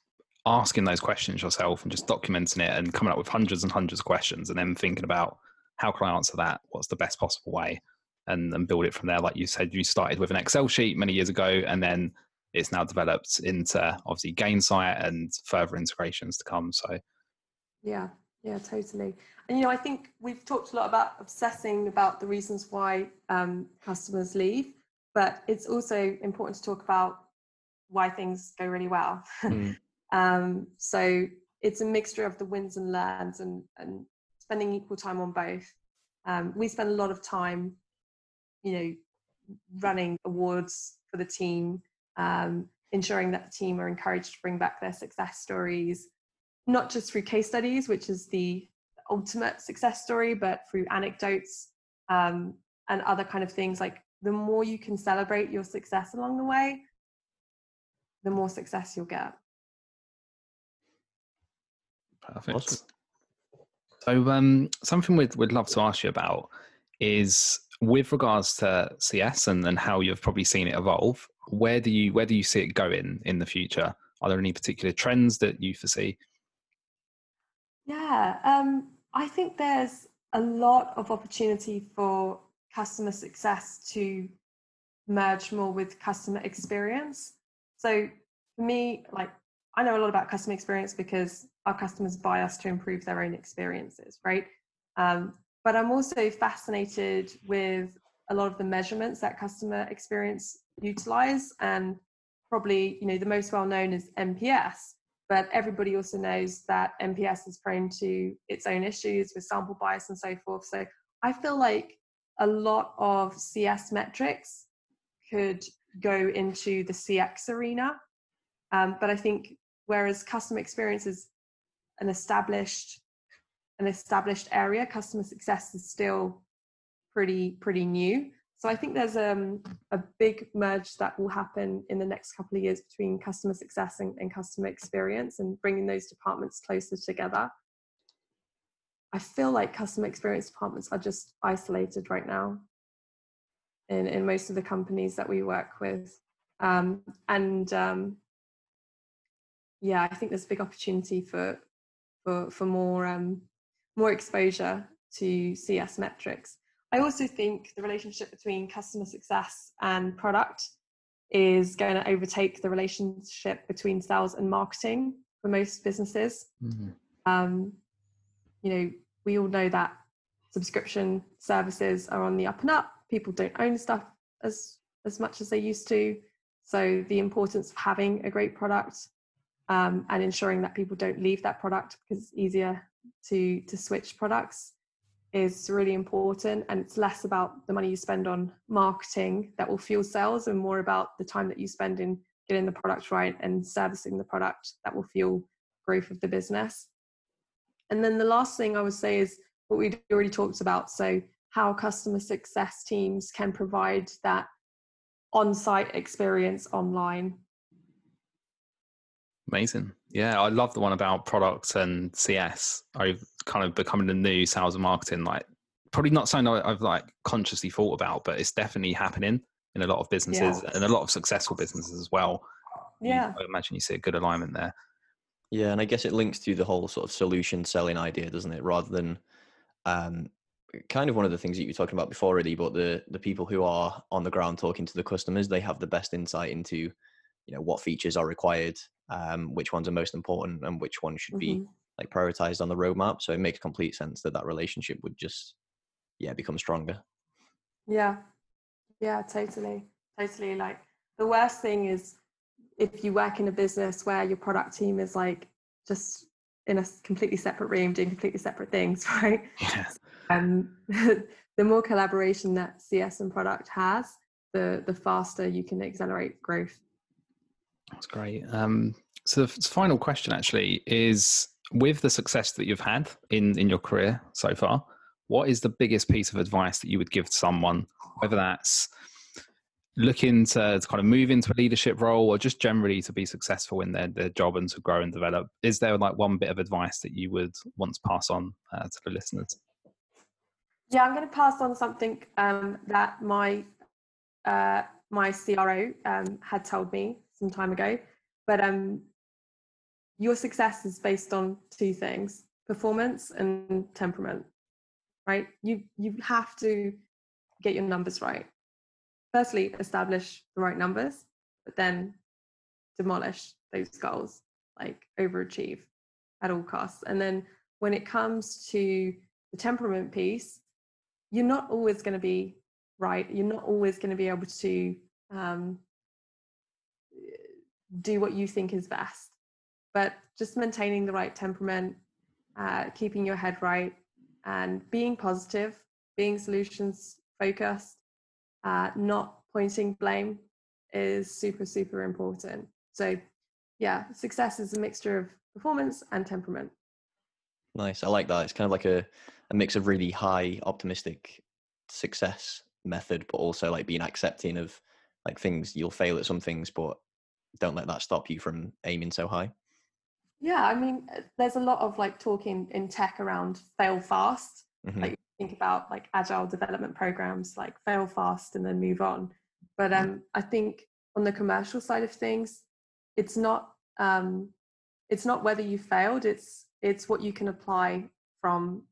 [0.46, 4.00] asking those questions yourself and just documenting it and coming up with hundreds and hundreds
[4.00, 5.38] of questions and then thinking about
[5.78, 6.62] how can I answer that?
[6.70, 7.82] What's the best possible way?
[8.28, 9.20] And, and build it from there.
[9.20, 12.12] Like you said, you started with an Excel sheet many years ago and then
[12.54, 16.72] it's now developed into obviously Gainsight and further integrations to come.
[16.72, 17.00] So,
[17.84, 18.10] yeah,
[18.44, 19.16] yeah, totally.
[19.48, 23.08] And you know, I think we've talked a lot about obsessing about the reasons why
[23.30, 24.74] um, customers leave,
[25.14, 27.20] but it's also important to talk about
[27.90, 29.24] why things go really well.
[29.44, 29.78] Mm.
[30.14, 31.26] Um, so
[31.62, 34.06] it's a mixture of the wins and learns and, and
[34.40, 35.66] spending equal time on both.
[36.26, 37.78] Um, we spend a lot of time,
[38.64, 38.94] you know,
[39.80, 41.82] running awards for the team,
[42.18, 46.08] um, ensuring that the team are encouraged to bring back their success stories,
[46.68, 48.68] not just through case studies, which is the
[49.10, 51.70] ultimate success story, but through anecdotes
[52.10, 52.54] um,
[52.90, 53.80] and other kind of things.
[53.80, 56.82] Like the more you can celebrate your success along the way,
[58.24, 59.34] the more success you'll get.
[62.22, 62.56] Perfect.
[62.56, 62.88] Awesome.
[64.02, 66.50] So, um, something we'd, we'd love to ask you about
[67.00, 71.28] is with regards to CS and, and how you've probably seen it evolve.
[71.50, 73.94] Where do you where do you see it going in the future?
[74.22, 76.18] Are there any particular trends that you foresee?
[77.86, 82.40] Yeah, um, I think there's a lot of opportunity for
[82.74, 84.30] customer success to
[85.08, 87.34] merge more with customer experience.
[87.78, 88.08] So
[88.56, 89.32] for me, like
[89.76, 93.24] I know a lot about customer experience because our customers buy us to improve their
[93.24, 94.46] own experiences, right?
[94.98, 97.90] Um, but I'm also fascinated with
[98.30, 101.98] a lot of the measurements that customer experience utilize, and
[102.50, 104.76] probably you know the most well known is NPS.
[105.30, 110.10] But everybody also knows that NPS is prone to its own issues with sample bias
[110.10, 110.66] and so forth.
[110.66, 110.86] So
[111.24, 111.98] I feel like
[112.40, 114.66] a lot of CS metrics
[115.32, 115.64] could
[116.02, 117.96] go into the CX arena.
[118.74, 119.56] Um, but I think
[119.86, 121.28] whereas customer experience is
[122.00, 123.01] an established
[123.82, 126.42] an established area, customer success is still
[127.14, 128.30] pretty pretty new.
[128.58, 132.58] So I think there's um, a big merge that will happen in the next couple
[132.58, 137.50] of years between customer success and, and customer experience and bringing those departments closer together.
[139.14, 142.60] I feel like customer experience departments are just isolated right now
[143.90, 146.16] in, in most of the companies that we work with.
[146.60, 148.18] Um, and um,
[149.82, 151.60] yeah, I think there's a big opportunity for
[152.24, 153.42] for for more um,
[153.96, 154.88] more exposure
[155.18, 156.58] to CS metrics.
[156.92, 160.64] I also think the relationship between customer success and product
[161.32, 166.48] is going to overtake the relationship between sales and marketing for most businesses.
[166.64, 166.90] Mm-hmm.
[167.26, 167.72] Um,
[168.62, 168.92] you know,
[169.26, 169.94] we all know that
[170.52, 172.92] subscription services are on the up and up.
[173.10, 174.04] People don't own stuff
[174.44, 176.18] as as much as they used to.
[176.64, 178.98] So the importance of having a great product
[179.68, 182.88] um, and ensuring that people don't leave that product because it's easier
[183.30, 184.74] to to switch products
[185.34, 189.78] is really important and it's less about the money you spend on marketing that will
[189.78, 193.36] fuel sales and more about the time that you spend in getting the product right
[193.40, 195.42] and servicing the product that will fuel
[195.86, 196.88] growth of the business.
[197.90, 199.38] And then the last thing i would say is
[199.68, 201.22] what we already talked about so
[201.52, 204.48] how customer success teams can provide that
[205.34, 207.38] on-site experience online
[209.52, 209.92] Amazing.
[210.10, 212.84] Yeah, I love the one about products and CS.
[212.96, 215.24] I've kind of becoming the new sales and marketing.
[215.24, 215.46] Like,
[215.92, 219.42] probably not something I've like consciously thought about, but it's definitely happening
[219.76, 220.72] in a lot of businesses yeah.
[220.74, 222.44] and a lot of successful businesses as well.
[223.02, 224.74] Yeah, I imagine you see a good alignment there.
[225.50, 228.54] Yeah, and I guess it links to the whole sort of solution selling idea, doesn't
[228.54, 228.64] it?
[228.64, 229.20] Rather than
[229.86, 230.30] um,
[230.88, 232.56] kind of one of the things that you were talking about before, really.
[232.56, 235.80] But the the people who are on the ground talking to the customers, they have
[235.80, 236.92] the best insight into
[237.48, 238.78] you know what features are required
[239.12, 241.64] um, which ones are most important and which ones should mm-hmm.
[241.64, 241.68] be
[241.98, 243.22] like prioritized on the roadmap.
[243.22, 245.56] So it makes complete sense that that relationship would just
[246.20, 247.00] yeah become stronger.
[247.88, 248.18] Yeah,
[249.00, 249.86] yeah, totally,
[250.20, 250.56] totally.
[250.56, 250.80] Like
[251.18, 252.16] the worst thing is
[252.78, 255.48] if you work in a business where your product team is like
[255.88, 256.26] just
[256.68, 259.44] in a completely separate room doing completely separate things, right?
[259.60, 260.00] Yes.
[260.30, 264.06] Um, the more collaboration that CS and product has,
[264.54, 266.80] the the faster you can accelerate growth.
[267.92, 268.44] That's great.
[268.52, 273.70] Um, so the final question actually is with the success that you've had in, in
[273.70, 274.84] your career so far,
[275.28, 277.88] what is the biggest piece of advice that you would give to someone,
[278.20, 278.90] whether that's
[279.98, 283.26] looking to, to, kind of move into a leadership role or just generally to be
[283.26, 285.48] successful in their, their job and to grow and develop?
[285.64, 288.84] Is there like one bit of advice that you would want to pass on uh,
[288.84, 289.60] to the listeners?
[290.90, 293.64] Yeah, I'm going to pass on something um, that my
[294.46, 297.98] uh, my CRO um, had told me some time ago.
[298.48, 299.02] But um,
[300.18, 304.46] your success is based on two things: performance and temperament.
[305.28, 305.48] Right?
[305.62, 306.94] You you have to
[307.62, 308.46] get your numbers right.
[309.34, 311.26] Firstly, establish the right numbers,
[311.66, 312.14] but then
[312.98, 314.42] demolish those goals,
[314.80, 315.80] like overachieve
[316.44, 317.04] at all costs.
[317.08, 317.46] And then
[317.80, 319.14] when it comes to
[319.52, 320.60] the temperament piece,
[321.32, 322.58] you're not always going to be
[323.00, 323.28] right.
[323.32, 324.96] You're not always going to be able to
[325.32, 325.80] um,
[328.02, 329.32] do what you think is best.
[329.94, 331.96] but just maintaining the right temperament,
[332.58, 333.94] uh, keeping your head right,
[334.46, 335.78] and being positive,
[336.16, 337.98] being solutions focused,
[338.64, 340.40] uh, not pointing blame
[340.94, 342.68] is super, super important.
[342.94, 343.18] So,
[343.80, 346.72] yeah, success is a mixture of performance and temperament.
[347.76, 348.04] Nice.
[348.04, 348.44] I like that.
[348.44, 349.06] It's kind of like a,
[349.52, 351.44] a mix of really high optimistic
[351.90, 354.80] success method, but also like being accepting of
[355.26, 356.98] like things you'll fail at some things, but
[357.60, 359.52] don't let that stop you from aiming so high.
[360.40, 364.66] Yeah, I mean, uh, there's a lot of like talking in tech around fail fast.
[364.88, 365.02] Mm-hmm.
[365.02, 369.32] Like think about like agile development programs, like fail fast and then move on.
[369.78, 370.84] But um, I think
[371.16, 372.62] on the commercial side of things,
[373.18, 374.50] it's not um,
[375.10, 376.26] it's not whether you failed.
[376.26, 378.06] It's it's what you can apply
[378.42, 378.84] from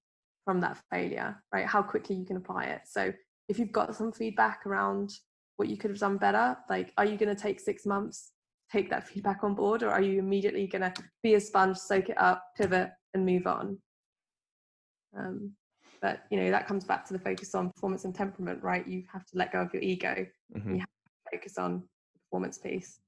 [0.45, 1.66] from that failure, right?
[1.66, 2.82] How quickly you can apply it.
[2.86, 3.14] So
[3.47, 5.14] if you've got some feedback around
[5.57, 8.32] what you could have done better, like are you going to take six months
[8.72, 10.93] take that feedback on board or are you immediately going to
[11.24, 13.78] be a sponge soak it up pivot and move on?
[15.17, 15.53] Um,
[16.01, 18.88] but you know that comes back to the focus on performance and temperament right?
[18.88, 20.26] You have to let go of your ego.
[20.55, 20.76] Mm-hmm.
[20.76, 22.99] you have to focus on the performance piece.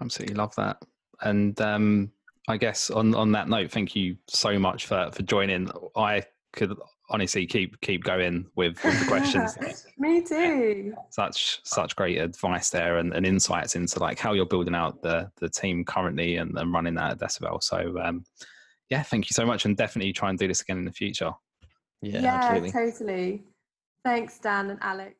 [0.00, 0.82] Absolutely love that.
[1.22, 2.12] And um,
[2.48, 5.70] i guess on on that note thank you so much for for joining.
[5.96, 6.22] I
[6.52, 6.76] could
[7.08, 9.56] honestly keep keep going with, with the questions.
[9.98, 10.94] Me too.
[11.10, 15.30] Such such great advice there and, and, insights into like how you're building out the
[15.36, 17.62] the team currently and, and running that at Decibel.
[17.62, 18.24] So um,
[18.90, 21.32] yeah, thank you so much, and definitely try and do this again in the future.
[22.02, 23.42] Yeah, yeah totally.
[24.04, 25.16] Thanks, Dan and Alex.